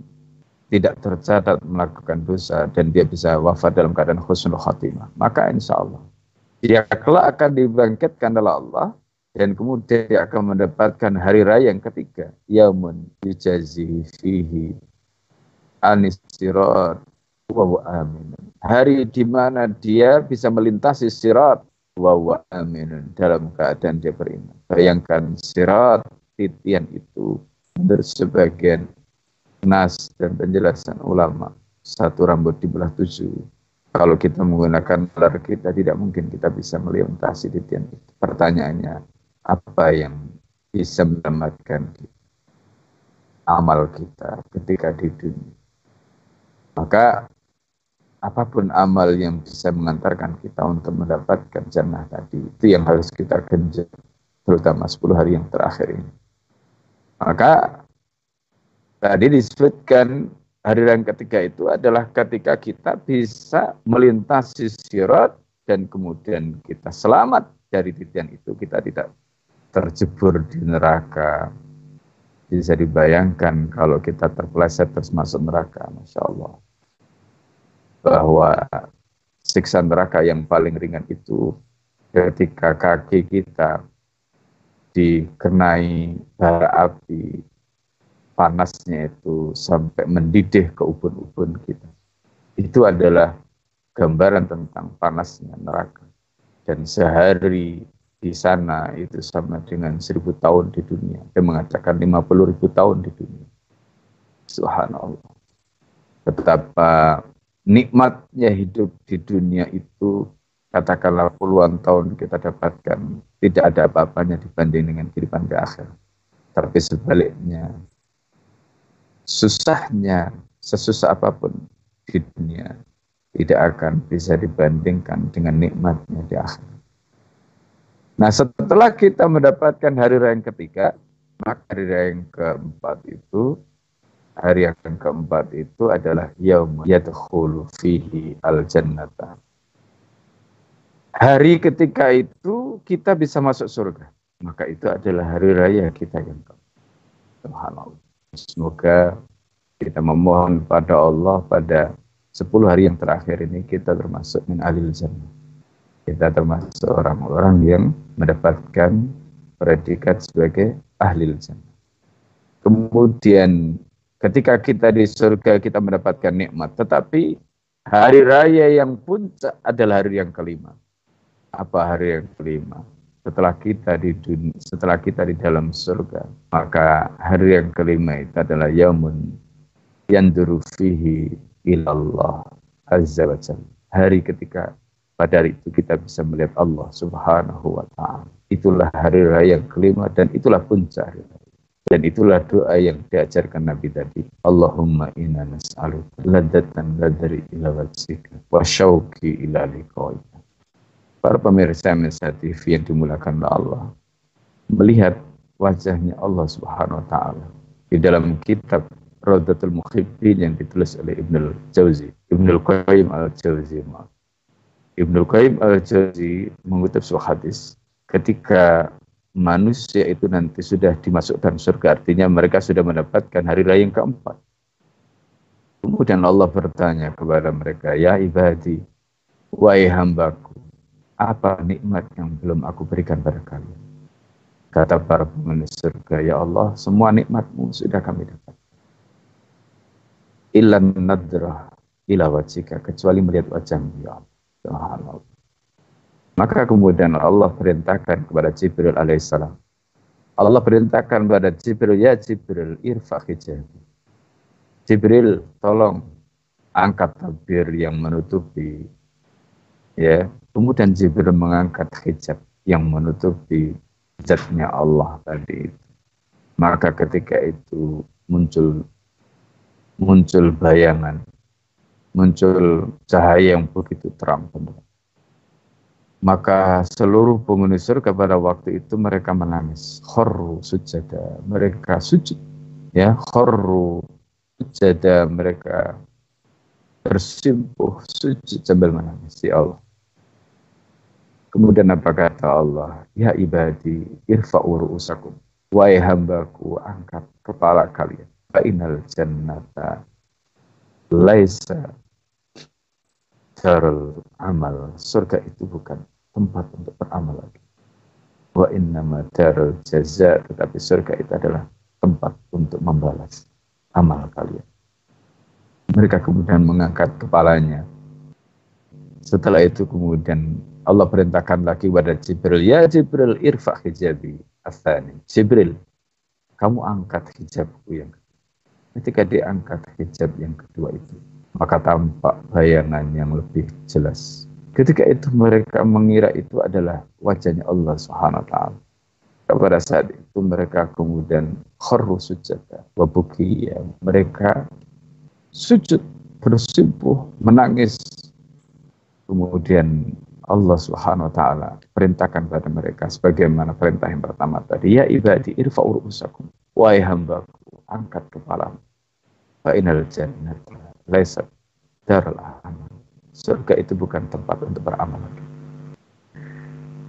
tidak 0.67 0.99
tercatat 0.99 1.63
melakukan 1.63 2.27
dosa 2.27 2.67
dan 2.75 2.91
dia 2.91 3.07
bisa 3.07 3.39
wafat 3.39 3.79
dalam 3.79 3.95
keadaan 3.95 4.19
khusnul 4.19 4.59
khatimah. 4.59 5.07
Maka 5.15 5.47
insya 5.51 5.79
Allah 5.79 6.03
dia 6.65 6.83
kelak 6.83 7.37
akan 7.37 7.51
dibangkitkan 7.55 8.33
oleh 8.35 8.55
Allah 8.59 8.89
dan 9.37 9.53
kemudian 9.53 10.09
dia 10.09 10.25
akan 10.25 10.57
mendapatkan 10.57 11.13
hari 11.15 11.45
raya 11.45 11.69
yang 11.71 11.79
ketiga. 11.79 12.33
Yaumun 12.49 13.07
yujazihi 13.23 14.03
fihi 14.19 14.73
anis 15.85 16.19
sirat 16.33 16.99
wa 17.53 17.79
aminun. 17.87 18.41
Hari 18.65 19.07
di 19.07 19.23
mana 19.23 19.69
dia 19.69 20.19
bisa 20.25 20.51
melintasi 20.51 21.07
sirat 21.13 21.63
wa 21.95 22.43
aminun 22.51 23.13
dalam 23.15 23.53
keadaan 23.55 24.03
dia 24.03 24.11
beriman. 24.11 24.57
Bayangkan 24.67 25.37
sirat 25.39 26.03
titian 26.35 26.89
itu 26.91 27.39
menurut 27.77 28.09
sebagian 28.09 28.89
nas 29.67 30.09
dan 30.15 30.39
penjelasan 30.39 31.03
ulama 31.03 31.51
satu 31.83 32.27
rambut 32.27 32.59
di 32.63 32.67
belah 32.71 32.91
tujuh. 32.95 33.31
Kalau 33.95 34.15
kita 34.19 34.43
menggunakan 34.45 35.09
nalar 35.11 35.41
kita 35.41 35.73
tidak 35.73 35.97
mungkin 35.97 36.29
kita 36.29 36.53
bisa 36.53 36.77
melintasi 36.79 37.49
titian 37.49 37.87
itu. 37.91 38.11
Pertanyaannya 38.23 38.95
apa 39.47 39.87
yang 39.95 40.31
bisa 40.75 41.07
menyelamatkan 41.07 41.97
amal 43.47 43.89
kita 43.95 44.43
ketika 44.53 44.93
di 44.99 45.09
dunia? 45.15 45.55
Maka 46.77 47.25
apa 48.21 48.43
pun 48.45 48.69
amal 48.75 49.15
yang 49.17 49.41
bisa 49.41 49.71
mengantarkan 49.71 50.37
kita 50.43 50.61
untuk 50.67 50.93
mendapatkan 50.93 51.65
jannah 51.71 52.05
tadi, 52.11 52.43
itu 52.43 52.75
yang 52.75 52.83
harus 52.85 53.09
kita 53.15 53.39
genjot, 53.47 53.89
terutama 54.43 54.91
10 54.91 55.15
hari 55.15 55.39
yang 55.39 55.47
terakhir 55.49 55.95
ini. 55.95 56.11
Maka 57.23 57.86
tadi 59.03 59.27
disebutkan 59.33 60.31
hari 60.67 60.83
yang 60.87 61.07
ketiga 61.07 61.47
itu 61.47 61.71
adalah 61.71 62.09
ketika 62.11 62.59
kita 62.59 62.99
bisa 63.03 63.77
melintasi 63.87 64.71
sirat 64.71 65.37
dan 65.67 65.87
kemudian 65.91 66.59
kita 66.67 66.91
selamat 66.91 67.51
dari 67.71 67.91
titian 67.91 68.31
itu, 68.31 68.55
kita 68.55 68.83
tidak 68.83 69.11
terjebur 69.75 70.43
di 70.47 70.63
neraka. 70.63 71.51
Bisa 72.47 72.79
dibayangkan 72.79 73.75
kalau 73.75 73.99
kita 73.99 74.31
terpeleset 74.31 74.95
terus 74.95 75.11
masuk 75.11 75.51
neraka, 75.51 75.83
Masya 75.91 76.23
Allah 76.23 76.55
bahwa 78.07 78.55
siksa 79.43 79.83
neraka 79.83 80.23
yang 80.23 80.47
paling 80.47 80.79
ringan 80.79 81.03
itu 81.11 81.51
ketika 82.15 82.71
kaki 82.79 83.27
kita 83.27 83.83
dikenai 84.95 86.15
bara 86.39 86.71
api 86.87 87.43
panasnya 88.37 89.09
itu 89.09 89.57
sampai 89.57 90.05
mendidih 90.05 90.71
ke 90.77 90.85
ubun-ubun 90.85 91.57
kita. 91.65 91.89
Itu 92.61 92.85
adalah 92.85 93.41
gambaran 93.97 94.47
tentang 94.47 94.93
panasnya 95.01 95.57
neraka. 95.57 96.05
Dan 96.69 96.85
sehari 96.85 97.81
di 98.21 98.33
sana 98.37 98.93
itu 98.93 99.25
sama 99.25 99.65
dengan 99.65 99.97
seribu 99.97 100.37
tahun 100.37 100.69
di 100.77 100.85
dunia. 100.85 101.25
Dia 101.33 101.41
mengatakan 101.41 101.97
lima 101.97 102.21
puluh 102.21 102.53
ribu 102.53 102.69
tahun 102.69 103.03
di 103.03 103.11
dunia. 103.17 103.49
Subhanallah. 104.45 105.33
Betapa 106.27 107.23
nikmatnya 107.65 108.51
hidup 108.51 108.93
di 109.07 109.17
dunia 109.19 109.67
itu 109.73 110.27
katakanlah 110.75 111.33
puluhan 111.39 111.79
tahun 111.81 112.19
kita 112.21 112.37
dapatkan 112.37 112.99
tidak 113.41 113.65
ada 113.65 113.89
apa-apanya 113.89 114.37
dibanding 114.43 114.91
dengan 114.93 115.07
kehidupan 115.15 115.47
di 115.49 115.57
akhir. 115.57 115.87
Tapi 116.53 116.79
sebaliknya 116.83 117.73
susahnya 119.27 120.31
sesusah 120.63 121.19
apa 121.19 121.35
pun 121.35 121.53
di 122.07 122.23
dunia 122.23 122.79
tidak 123.37 123.77
akan 123.77 124.01
bisa 124.09 124.39
dibandingkan 124.39 125.29
dengan 125.35 125.61
nikmatnya 125.61 126.23
di 126.31 126.35
akhir. 126.39 126.67
Nah 128.17 128.33
setelah 128.33 128.97
kita 128.97 129.29
mendapatkan 129.29 129.93
hari 129.93 130.17
raya 130.17 130.33
yang 130.33 130.47
ketiga, 130.47 130.97
maka 131.45 131.61
hari 131.69 131.85
raya 131.85 132.07
yang 132.17 132.25
keempat 132.33 132.99
itu 133.05 133.61
hari 134.33 134.65
yang 134.65 134.97
keempat 134.97 135.53
itu 135.53 135.93
adalah 135.93 136.33
yaum 136.41 136.81
yadkhulu 136.89 137.69
fihi 137.77 138.41
al 138.41 138.65
jannata. 138.65 139.37
Hari 141.13 141.61
ketika 141.61 142.13
itu 142.13 142.81
kita 142.89 143.13
bisa 143.17 143.41
masuk 143.41 143.69
surga. 143.69 144.09
Maka 144.45 144.69
itu 144.69 144.85
adalah 144.85 145.37
hari 145.37 145.57
raya 145.57 145.89
kita 145.93 146.21
yang 146.21 146.41
keempat. 146.45 146.61
Subhanallah. 147.41 148.06
Semoga 148.37 149.17
kita 149.81 150.01
memohon 150.05 150.65
pada 150.69 150.95
Allah 150.97 151.41
pada 151.45 151.97
10 152.37 152.47
hari 152.69 152.87
yang 152.87 153.01
terakhir 153.01 153.41
ini 153.43 153.65
kita 153.65 153.97
termasuk 153.97 154.45
min 154.47 154.61
alil 154.61 154.93
jannah. 154.93 155.33
Kita 156.05 156.31
termasuk 156.31 156.87
orang-orang 156.87 157.57
yang 157.65 157.85
mendapatkan 158.15 159.11
predikat 159.59 160.23
sebagai 160.23 160.77
ahli 161.01 161.35
jannah. 161.41 161.75
Kemudian 162.63 163.81
Ketika 164.17 164.57
kita 164.57 164.89
di 164.97 165.05
surga 165.05 165.61
kita 165.61 165.77
mendapatkan 165.77 166.33
nikmat, 166.33 166.73
tetapi 166.73 167.37
hari 167.85 168.21
raya 168.25 168.81
yang 168.81 168.97
puncak 168.97 169.61
adalah 169.61 170.01
hari 170.01 170.19
yang 170.19 170.33
kelima. 170.33 170.73
Apa 171.53 171.95
hari 171.95 172.17
yang 172.17 172.27
kelima? 172.33 172.81
Setelah 173.27 173.59
kita 173.59 173.99
di 173.99 174.15
dunia, 174.15 174.55
setelah 174.63 175.03
kita 175.03 175.27
di 175.27 175.35
dalam 175.35 175.75
surga, 175.75 176.23
maka 176.55 177.11
hari 177.19 177.59
yang 177.59 177.75
kelima 177.75 178.23
itu 178.23 178.39
adalah 178.39 178.71
yaumun 178.71 179.35
yanduru 180.07 180.63
fihi 180.79 181.35
ilallah 181.67 182.47
azza 182.87 183.27
wa 183.27 183.35
jalla. 183.35 183.67
Hari 183.91 184.23
ketika 184.23 184.79
pada 185.19 185.43
hari 185.43 185.59
itu 185.59 185.75
kita 185.75 185.99
bisa 185.99 186.23
melihat 186.23 186.55
Allah 186.55 186.87
subhanahu 186.95 187.83
wa 187.83 187.85
ta'ala. 187.99 188.31
Itulah 188.47 188.95
hari 188.95 189.27
raya 189.27 189.59
yang 189.59 189.67
kelima 189.67 190.07
dan 190.15 190.31
itulah 190.31 190.63
puncak 190.63 191.11
hari. 191.11 191.27
Dan 191.87 192.03
itulah 192.03 192.43
doa 192.47 192.79
yang 192.79 193.03
diajarkan 193.11 193.63
Nabi 193.67 193.91
tadi. 193.91 194.23
Allahumma 194.43 195.11
inna 195.15 195.47
nas'aluka 195.47 196.19
ladatan 196.27 196.99
ladari 196.99 197.43
ila 197.55 197.83
wajhika 197.83 198.39
wa 198.51 198.63
syauki 198.63 199.39
ila 199.47 199.71
liqa'ika. 199.71 200.36
Para 201.21 201.37
pemirsa 201.41 201.97
MSA 201.97 202.37
TV 202.39 202.79
yang 202.79 202.85
dimulakan 202.87 203.43
oleh 203.43 203.51
Allah. 203.51 203.83
Melihat 204.71 205.15
wajahnya 205.59 206.15
Allah 206.21 206.47
subhanahu 206.47 207.03
wa 207.03 207.07
ta'ala. 207.09 207.47
Di 207.91 207.99
dalam 208.03 208.39
kitab 208.43 208.87
Raudatul 209.27 209.75
Muhibbin 209.75 210.39
yang 210.39 210.55
ditulis 210.55 210.95
oleh 211.03 211.19
Ibnul 211.19 211.55
Jauzi. 211.75 212.15
Ibnul 212.31 212.63
Qayyim 212.63 213.11
al-Jauzi. 213.11 213.83
Ibnul 214.97 215.27
Qayyim 215.27 215.59
al-Jauzi 215.59 216.55
mengutip 216.63 217.03
sebuah 217.03 217.35
hadis 217.35 217.75
ketika 218.07 218.95
manusia 219.37 220.09
itu 220.09 220.31
nanti 220.31 220.63
sudah 220.63 220.95
dimasukkan 221.03 221.59
surga. 221.61 222.01
Artinya 222.01 222.31
mereka 222.31 222.63
sudah 222.63 222.87
mendapatkan 222.87 223.43
hari 223.45 223.67
raya 223.67 223.83
yang 223.85 223.93
keempat. 223.93 224.39
Kemudian 225.85 226.25
Allah 226.25 226.49
bertanya 226.51 227.15
kepada 227.15 227.53
mereka, 227.53 227.95
Ya 227.95 228.19
ibadi, 228.19 228.83
wahai 229.55 229.87
hambaku, 229.87 230.56
apa 231.17 231.61
nikmat 231.65 232.05
yang 232.21 232.37
belum 232.41 232.65
aku 232.65 232.85
berikan 232.85 233.25
pada 233.25 233.41
kalian? 233.45 233.81
Kata 234.69 235.01
para 235.01 235.25
penghuni 235.25 235.65
surga, 235.65 236.21
Ya 236.21 236.37
Allah, 236.37 236.77
semua 236.77 237.09
nikmatmu 237.09 237.73
sudah 237.73 238.05
kami 238.05 238.29
dapat. 238.29 238.55
Ilan 240.53 240.93
nadrah 241.01 241.73
ila 242.13 242.27
wajika, 242.29 242.85
kecuali 242.85 243.25
melihat 243.25 243.49
wajahmu, 243.49 244.05
Ya 244.05 244.21
Allah. 244.69 245.25
Maka 246.37 246.69
kemudian 246.69 247.17
Allah 247.17 247.49
perintahkan 247.49 248.29
kepada 248.29 248.53
Jibril 248.53 248.93
alaihissalam. 248.93 249.57
Allah 250.37 250.61
perintahkan 250.61 251.25
kepada 251.25 251.49
Jibril, 251.49 251.97
ya 251.97 252.13
Jibril, 252.13 252.77
irfa 252.85 253.25
hijab. 253.25 253.65
Jibril, 254.85 255.41
tolong 255.65 256.05
angkat 256.77 257.17
tabir 257.17 257.73
yang 257.73 257.97
menutupi. 257.97 258.85
Ya, 259.97 260.29
kemudian 260.57 260.97
Jibril 260.97 261.37
mengangkat 261.37 261.93
hijab 262.01 262.41
yang 262.65 262.89
menutupi 262.89 263.77
zatnya 264.25 264.73
Allah 264.73 265.21
tadi. 265.29 265.69
Maka 266.57 266.97
ketika 266.97 267.37
itu 267.45 268.01
muncul 268.33 268.89
muncul 270.01 270.57
bayangan, 270.57 271.21
muncul 272.17 272.89
cahaya 273.05 273.61
yang 273.61 273.69
begitu 273.69 274.09
terang 274.17 274.49
maka 276.27 276.83
seluruh 276.97 277.39
penghuni 277.45 277.79
surga 277.79 278.11
pada 278.11 278.35
waktu 278.35 278.83
itu 278.83 278.99
mereka 278.99 279.31
menangis. 279.31 280.03
Khorru 280.03 280.59
sujada. 280.59 281.39
Mereka 281.47 282.03
sujud. 282.03 282.35
Ya, 282.97 283.15
khorru 283.15 284.03
sujada. 284.59 285.29
Mereka 285.31 285.95
bersimpuh 287.07 288.03
sujud 288.11 288.65
sambil 288.67 288.91
menangis. 288.91 289.39
Ya 289.45 289.61
Allah. 289.63 289.79
Kemudian 291.57 291.89
apa 291.89 292.13
kata 292.13 292.53
Allah? 292.53 293.09
Ya 293.17 293.33
ibadi, 293.33 294.05
irfa'u 294.29 294.77
ru'usakum. 294.77 295.33
Wahai 295.73 295.97
hambaku, 295.97 296.77
angkat 296.85 297.25
kepala 297.41 297.89
kalian. 297.97 298.29
Fa'inal 298.53 299.01
jannata 299.09 300.05
laisa 301.09 301.97
darul 303.57 304.21
amal. 304.37 304.93
Surga 305.01 305.41
itu 305.49 305.65
bukan 305.65 306.05
tempat 306.37 306.69
untuk 306.77 306.93
beramal 307.01 307.41
lagi. 307.41 307.65
Wa 308.53 308.69
innama 308.69 309.25
darul 309.33 309.81
jaza, 309.89 310.45
tetapi 310.53 310.77
surga 310.77 311.17
itu 311.17 311.33
adalah 311.33 311.65
tempat 312.05 312.37
untuk 312.53 312.85
membalas 312.85 313.49
amal 313.97 314.29
kalian. 314.37 314.67
Mereka 315.97 316.21
kemudian 316.21 316.69
mengangkat 316.69 317.17
kepalanya. 317.17 317.89
Setelah 319.25 319.65
itu 319.65 319.89
kemudian 319.89 320.61
Allah 320.87 321.07
perintahkan 321.11 321.67
lagi 321.67 321.91
kepada 321.91 322.15
Jibril, 322.23 322.63
Ya 322.63 322.87
Jibril, 322.87 323.35
irfa 323.43 323.75
hijabi 323.83 324.39
asani. 324.63 325.19
Jibril, 325.27 325.75
kamu 326.63 326.79
angkat 326.87 327.27
hijabku 327.35 327.91
yang 327.91 328.11
kedua. 328.15 328.25
Ketika 328.97 329.23
diangkat 329.29 329.81
hijab 329.99 330.31
yang 330.39 330.55
kedua 330.55 330.95
itu, 330.95 331.19
maka 331.59 331.83
tampak 331.83 332.39
bayangan 332.55 333.11
yang 333.13 333.35
lebih 333.35 333.67
jelas 333.91 334.47
Ketika 334.77 335.09
itu 335.09 335.33
mereka 335.33 335.81
mengira 335.89 336.29
itu 336.37 336.61
adalah 336.61 337.01
wajahnya 337.25 337.65
Allah 337.65 337.97
Subhanahu 337.97 338.45
wa 338.45 338.49
taala. 338.53 338.79
Pada 339.49 339.81
saat 339.81 340.13
itu 340.13 340.39
mereka 340.45 340.93
kemudian 340.93 341.57
kharru 341.81 342.21
sujada 342.21 342.85
wa 342.93 343.09
ya. 343.41 343.81
Mereka 344.05 344.69
sujud 345.49 346.05
bersimpuh 346.45 347.25
menangis. 347.41 347.97
Kemudian 349.25 350.13
Allah 350.47 350.79
Subhanahu 350.79 351.27
wa 351.31 351.35
taala 351.35 351.69
perintahkan 351.95 352.47
pada 352.47 352.69
mereka 352.71 353.11
sebagaimana 353.11 353.75
perintah 353.75 354.07
yang 354.07 354.23
pertama 354.23 354.63
tadi, 354.67 354.95
ya 354.99 355.05
ibadi 355.11 355.55
irfa'u 355.59 355.99
ru'usakum. 355.99 356.47
Wahai 356.79 357.03
hambaku, 357.03 357.83
angkat 357.91 358.31
kepalamu. 358.31 358.79
Fa 359.67 359.75
inal 359.75 360.07
jannata 360.07 360.79
laysat 361.11 361.47
darul 362.07 362.39
amal 362.39 362.87
surga 363.37 363.77
itu 363.77 363.93
bukan 363.93 364.25
tempat 364.33 364.63
untuk 364.65 364.87
beramal. 364.87 365.21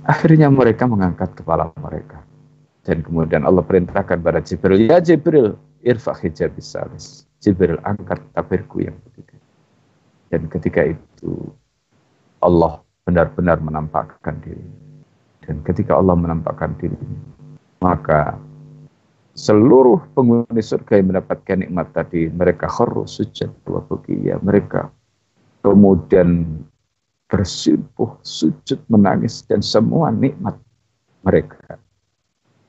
Akhirnya 0.07 0.51
mereka 0.51 0.83
mengangkat 0.87 1.35
kepala 1.35 1.71
mereka. 1.79 2.23
Dan 2.83 3.03
kemudian 3.03 3.43
Allah 3.43 3.63
perintahkan 3.63 4.23
pada 4.23 4.39
Jibril, 4.39 4.87
Ya 4.87 5.03
Jibril, 5.03 5.59
irfa 5.83 6.15
hijab 6.15 6.55
salis. 6.63 7.27
Jibril 7.43 7.75
angkat 7.83 8.23
tabirku 8.31 8.83
yang 8.83 8.95
ketiga. 9.11 9.35
Dan 10.31 10.47
ketika 10.47 10.81
itu 10.87 11.51
Allah 12.39 12.79
benar-benar 13.07 13.63
menampakkan 13.63 14.35
diri. 14.43 14.67
Dan 15.47 15.63
ketika 15.63 15.95
Allah 15.95 16.19
menampakkan 16.19 16.75
diri, 16.75 16.99
maka 17.79 18.35
seluruh 19.31 20.03
penghuni 20.11 20.59
surga 20.59 20.99
yang 20.99 21.15
mendapatkan 21.15 21.57
nikmat 21.63 21.87
tadi, 21.95 22.27
mereka 22.27 22.67
kharru 22.67 23.07
sujud 23.07 23.47
wa 23.63 23.79
mereka 24.43 24.91
kemudian 25.63 26.59
bersimpuh, 27.31 28.19
sujud, 28.23 28.79
menangis, 28.87 29.43
dan 29.47 29.59
semua 29.59 30.11
nikmat 30.11 30.55
mereka. 31.23 31.79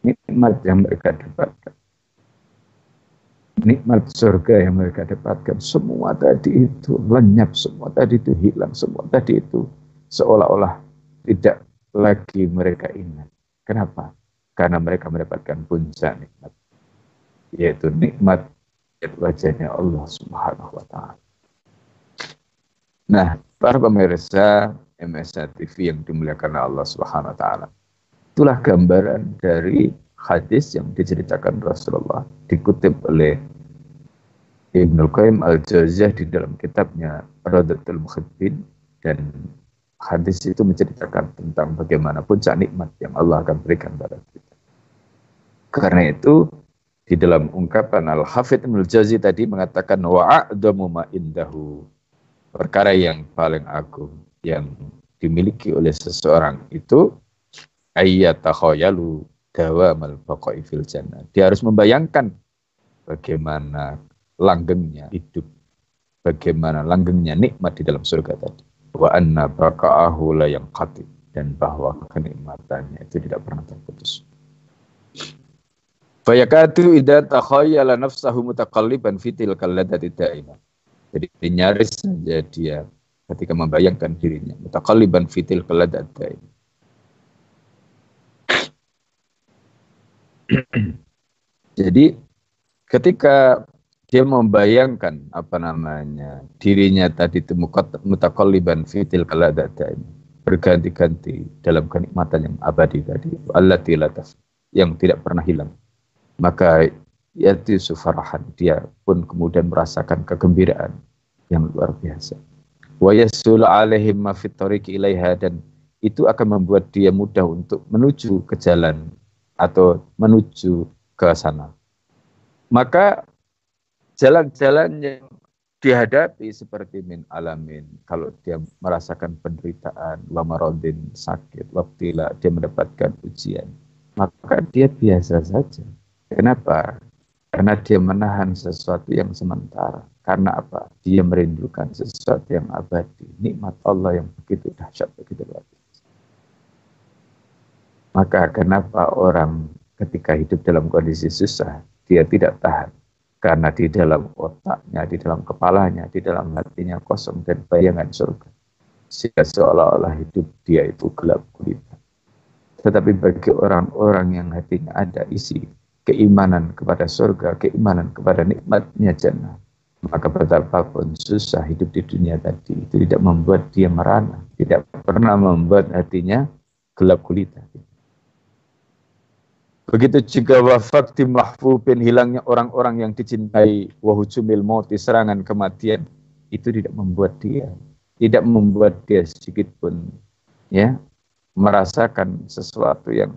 Nikmat 0.03 0.63
yang 0.67 0.87
mereka 0.87 1.15
dapatkan. 1.15 1.75
Nikmat 3.59 4.07
surga 4.15 4.67
yang 4.67 4.79
mereka 4.79 5.03
dapatkan. 5.03 5.59
Semua 5.59 6.15
tadi 6.15 6.67
itu 6.67 6.95
lenyap, 7.11 7.55
semua 7.55 7.91
tadi 7.91 8.19
itu 8.19 8.35
hilang, 8.39 8.71
semua 8.75 9.03
tadi 9.11 9.43
itu 9.43 9.67
seolah-olah 10.13 10.81
tidak 11.25 11.65
lagi 11.97 12.49
mereka 12.49 12.89
ingat. 12.93 13.29
Kenapa? 13.65 14.13
Karena 14.57 14.81
mereka 14.81 15.09
mendapatkan 15.13 15.65
puncak 15.69 16.19
nikmat. 16.21 16.53
Yaitu 17.57 17.89
nikmat 17.93 18.49
wajahnya 19.21 19.73
Allah 19.73 20.05
subhanahu 20.05 20.73
wa 20.75 20.85
ta'ala. 20.89 21.15
Nah, 23.09 23.41
para 23.57 23.81
pemirsa 23.81 24.77
MSA 25.01 25.55
TV 25.55 25.89
yang 25.89 26.03
dimuliakan 26.05 26.59
Allah 26.59 26.85
Subhanahu 26.85 27.33
wa 27.33 27.39
taala. 27.39 27.67
Itulah 28.35 28.59
gambaran 28.61 29.39
dari 29.41 29.89
hadis 30.19 30.75
yang 30.75 30.91
diceritakan 30.93 31.63
Rasulullah 31.63 32.27
dikutip 32.51 32.95
oleh 33.07 33.39
Ibnu 34.75 35.09
Qayyim 35.09 35.41
Al-Jauziyah 35.41 36.13
di 36.13 36.29
dalam 36.29 36.59
kitabnya 36.61 37.25
Radatul 37.49 38.05
Muhibbin 38.05 38.61
dan 39.01 39.33
hadis 39.99 40.39
itu 40.47 40.63
menceritakan 40.63 41.35
tentang 41.35 41.75
bagaimana 41.75 42.23
puncak 42.23 42.55
nikmat 42.55 42.91
yang 43.03 43.15
Allah 43.19 43.43
akan 43.43 43.59
berikan 43.63 43.99
pada 43.99 44.19
kita. 44.31 44.55
Karena 45.75 46.15
itu 46.15 46.47
di 47.09 47.19
dalam 47.19 47.51
ungkapan 47.51 48.07
Al-Hafidh 48.07 48.65
Ibnu 48.69 48.87
Jauzi 48.87 49.19
tadi 49.19 49.45
mengatakan 49.49 49.99
wa'adamu 50.01 50.87
ma 50.87 51.05
indahu 51.11 51.83
perkara 52.55 52.95
yang 52.95 53.27
paling 53.35 53.65
agung 53.67 54.13
yang 54.47 54.71
dimiliki 55.19 55.75
oleh 55.75 55.91
seseorang 55.91 56.63
itu 56.71 57.11
ayat 57.99 58.39
takhayalu 58.45 59.27
dawamal 59.51 60.15
baqa'i 60.23 60.63
fil 60.63 60.87
jannah. 60.87 61.27
Dia 61.35 61.51
harus 61.51 61.65
membayangkan 61.67 62.31
bagaimana 63.03 63.99
langgengnya 64.39 65.11
hidup, 65.11 65.49
bagaimana 66.23 66.87
langgengnya 66.87 67.35
nikmat 67.35 67.75
di 67.75 67.83
dalam 67.83 68.07
surga 68.07 68.39
tadi. 68.39 68.68
Wa 68.97 69.13
anna 69.13 69.47
baqa'ahu 69.47 70.41
la 70.41 70.47
yang 70.49 70.69
dan 71.37 71.55
bahwa 71.55 71.95
kenikmatannya 72.11 73.05
itu 73.05 73.21
tidak 73.23 73.45
pernah 73.47 73.63
terputus. 73.69 74.27
Fayakatu 76.27 76.93
idza 76.99 77.25
takhayyala 77.25 77.97
nafsahu 77.97 78.53
mutaqalliban 78.53 79.17
fi 79.17 79.33
tilkal 79.33 79.73
ladati 79.73 80.13
daimah. 80.13 80.59
Jadi 81.15 81.27
nyaris 81.49 82.05
saja 82.05 82.45
dia 82.45 82.85
ketika 83.33 83.57
membayangkan 83.57 84.13
dirinya 84.19 84.53
mutaqalliban 84.61 85.25
fi 85.31 85.41
tilkal 85.47 85.79
ladati 85.79 86.11
daimah. 86.19 86.53
Jadi 91.79 92.19
ketika 92.91 93.63
dia 94.09 94.25
membayangkan 94.25 95.29
apa 95.37 95.57
namanya 95.61 96.41
dirinya 96.57 97.13
tadi 97.13 97.45
itu 97.45 97.53
mutaqalliban 98.05 98.89
fi 98.89 99.05
tilkal 99.05 99.45
ladati 99.45 99.85
daimah 99.85 100.19
berganti-ganti 100.49 101.45
dalam 101.61 101.93
kenikmatan 101.93 102.49
yang 102.49 102.57
abadi 102.65 103.05
tadi 103.05 103.29
Allah 103.53 103.77
yang 104.73 104.97
tidak 104.97 105.21
pernah 105.21 105.45
hilang. 105.45 105.69
Maka 106.41 106.89
yaitu 107.37 107.77
sufarahan 107.77 108.41
dia 108.57 108.81
pun 109.05 109.29
kemudian 109.29 109.69
merasakan 109.69 110.25
kegembiraan 110.25 110.97
yang 111.53 111.69
luar 111.77 111.93
biasa. 112.01 112.41
Wa 112.97 113.13
yasul 113.13 113.69
alaihim 113.69 114.25
ma 114.25 114.33
ilaiha 114.33 115.37
dan 115.37 115.61
itu 116.01 116.25
akan 116.25 116.57
membuat 116.57 116.89
dia 116.97 117.13
mudah 117.13 117.45
untuk 117.45 117.85
menuju 117.93 118.49
ke 118.49 118.57
jalan 118.57 119.13
atau 119.61 120.01
menuju 120.17 120.89
ke 121.19 121.29
sana. 121.37 121.69
Maka 122.73 123.29
jalan-jalan 124.19 124.91
yang 124.99 125.25
dihadapi 125.79 126.51
seperti 126.51 127.07
min 127.07 127.23
alamin 127.31 127.87
kalau 128.03 128.35
dia 128.43 128.59
merasakan 128.83 129.39
penderitaan 129.39 130.27
wa 130.27 130.43
maradin 130.43 130.99
sakit 131.15 131.71
waktila 131.71 132.35
dia 132.43 132.51
mendapatkan 132.51 133.15
ujian 133.23 133.71
maka 134.19 134.59
dia 134.75 134.91
biasa 134.91 135.39
saja 135.47 135.87
Kenapa? 136.29 137.01
Karena 137.49 137.73
dia 137.81 137.97
menahan 137.97 138.53
sesuatu 138.53 139.09
yang 139.09 139.33
sementara. 139.33 140.05
Karena 140.21 140.61
apa? 140.61 140.93
Dia 141.01 141.25
merindukan 141.25 141.89
sesuatu 141.97 142.53
yang 142.53 142.69
abadi. 142.69 143.25
Nikmat 143.41 143.73
Allah 143.89 144.21
yang 144.21 144.29
begitu 144.37 144.69
dahsyat, 144.77 145.09
begitu 145.17 145.49
luar 145.49 145.65
biasa. 145.65 146.03
Maka 148.13 148.43
kenapa 148.53 149.09
orang 149.17 149.73
ketika 149.97 150.37
hidup 150.37 150.61
dalam 150.69 150.93
kondisi 150.93 151.33
susah, 151.33 151.81
dia 152.05 152.29
tidak 152.29 152.61
tahan. 152.61 152.93
Karena 153.39 153.71
di 153.71 153.87
dalam 153.87 154.35
otaknya, 154.35 155.07
di 155.07 155.15
dalam 155.15 155.47
kepalanya, 155.47 156.11
di 156.11 156.19
dalam 156.19 156.51
hatinya 156.59 156.99
kosong 156.99 157.47
dan 157.47 157.63
bayangan 157.71 158.11
surga. 158.11 158.51
Sehingga 159.07 159.47
seolah-olah 159.47 160.19
hidup 160.19 160.47
dia 160.67 160.83
itu 160.85 161.07
gelap 161.15 161.47
gulita. 161.55 161.95
Tetapi 162.83 163.11
bagi 163.15 163.51
orang-orang 163.55 164.29
yang 164.35 164.49
hatinya 164.51 164.91
ada 164.99 165.23
isi 165.31 165.63
keimanan 166.03 166.75
kepada 166.75 167.07
surga, 167.07 167.61
keimanan 167.63 168.11
kepada 168.11 168.43
nikmatnya 168.43 169.13
jannah. 169.15 169.55
Maka 169.99 170.31
betapapun 170.31 171.15
susah 171.19 171.67
hidup 171.67 171.91
di 171.91 172.07
dunia 172.07 172.39
tadi, 172.39 172.75
itu 172.75 173.03
tidak 173.03 173.19
membuat 173.19 173.75
dia 173.75 173.91
merana, 173.91 174.47
tidak 174.55 174.87
pernah 175.03 175.35
membuat 175.35 175.91
hatinya 175.91 176.47
gelap 176.95 177.23
gulita. 177.27 177.59
Begitu 179.89 180.21
juga 180.21 180.61
wafat 180.61 181.17
di 181.17 181.25
mahfubin 181.25 182.05
hilangnya 182.05 182.45
orang-orang 182.45 183.09
yang 183.09 183.13
dicintai 183.17 183.89
wahujumil 184.05 184.61
mauti 184.61 185.01
serangan 185.01 185.41
kematian 185.41 186.05
itu 186.53 186.69
tidak 186.69 186.93
membuat 186.93 187.41
dia 187.41 187.73
tidak 188.19 188.43
membuat 188.45 188.95
dia 189.07 189.23
sedikit 189.25 189.71
pun 189.79 190.11
ya 190.69 190.99
merasakan 191.55 192.45
sesuatu 192.51 193.15
yang 193.15 193.35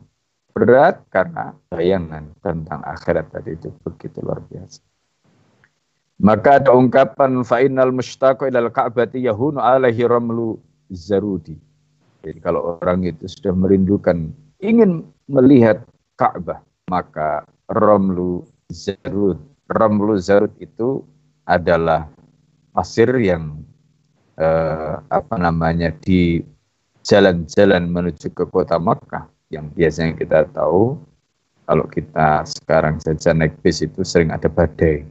berat 0.51 0.99
karena 1.13 1.55
bayangan 1.71 2.27
tentang 2.43 2.81
akhirat 2.83 3.31
tadi 3.31 3.55
itu 3.55 3.71
begitu 3.87 4.19
luar 4.19 4.43
biasa. 4.45 4.83
Maka 6.21 6.61
ada 6.61 6.69
ungkapan 6.75 7.41
fa'inal 7.41 7.89
mushtaqo 7.89 8.45
ilal 8.45 8.69
ka'bati 8.69 9.25
yahunu 9.25 9.57
alaihi 9.57 10.05
ramlu 10.05 10.61
zarudi. 10.93 11.57
Jadi 12.21 12.37
kalau 12.37 12.77
orang 12.77 13.09
itu 13.09 13.25
sudah 13.25 13.57
merindukan, 13.57 14.29
ingin 14.61 15.01
melihat 15.25 15.81
Ka'bah, 16.21 16.61
maka 16.85 17.49
ramlu 17.65 18.45
zarud. 18.69 19.41
Ramlu 19.65 20.21
zarud 20.21 20.53
itu 20.61 21.01
adalah 21.49 22.05
pasir 22.77 23.09
yang 23.17 23.65
eh, 24.37 25.01
apa 25.09 25.35
namanya 25.41 25.89
di 25.97 26.45
jalan-jalan 27.01 27.89
menuju 27.89 28.29
ke 28.37 28.45
kota 28.53 28.77
Makkah 28.77 29.25
yang 29.49 29.73
biasanya 29.73 30.13
kita 30.13 30.45
tahu 30.53 31.01
kalau 31.65 31.85
kita 31.89 32.45
sekarang 32.45 33.01
saja 33.01 33.33
naik 33.33 33.57
bis 33.65 33.81
itu 33.81 34.05
sering 34.05 34.29
ada 34.29 34.45
badai. 34.45 35.01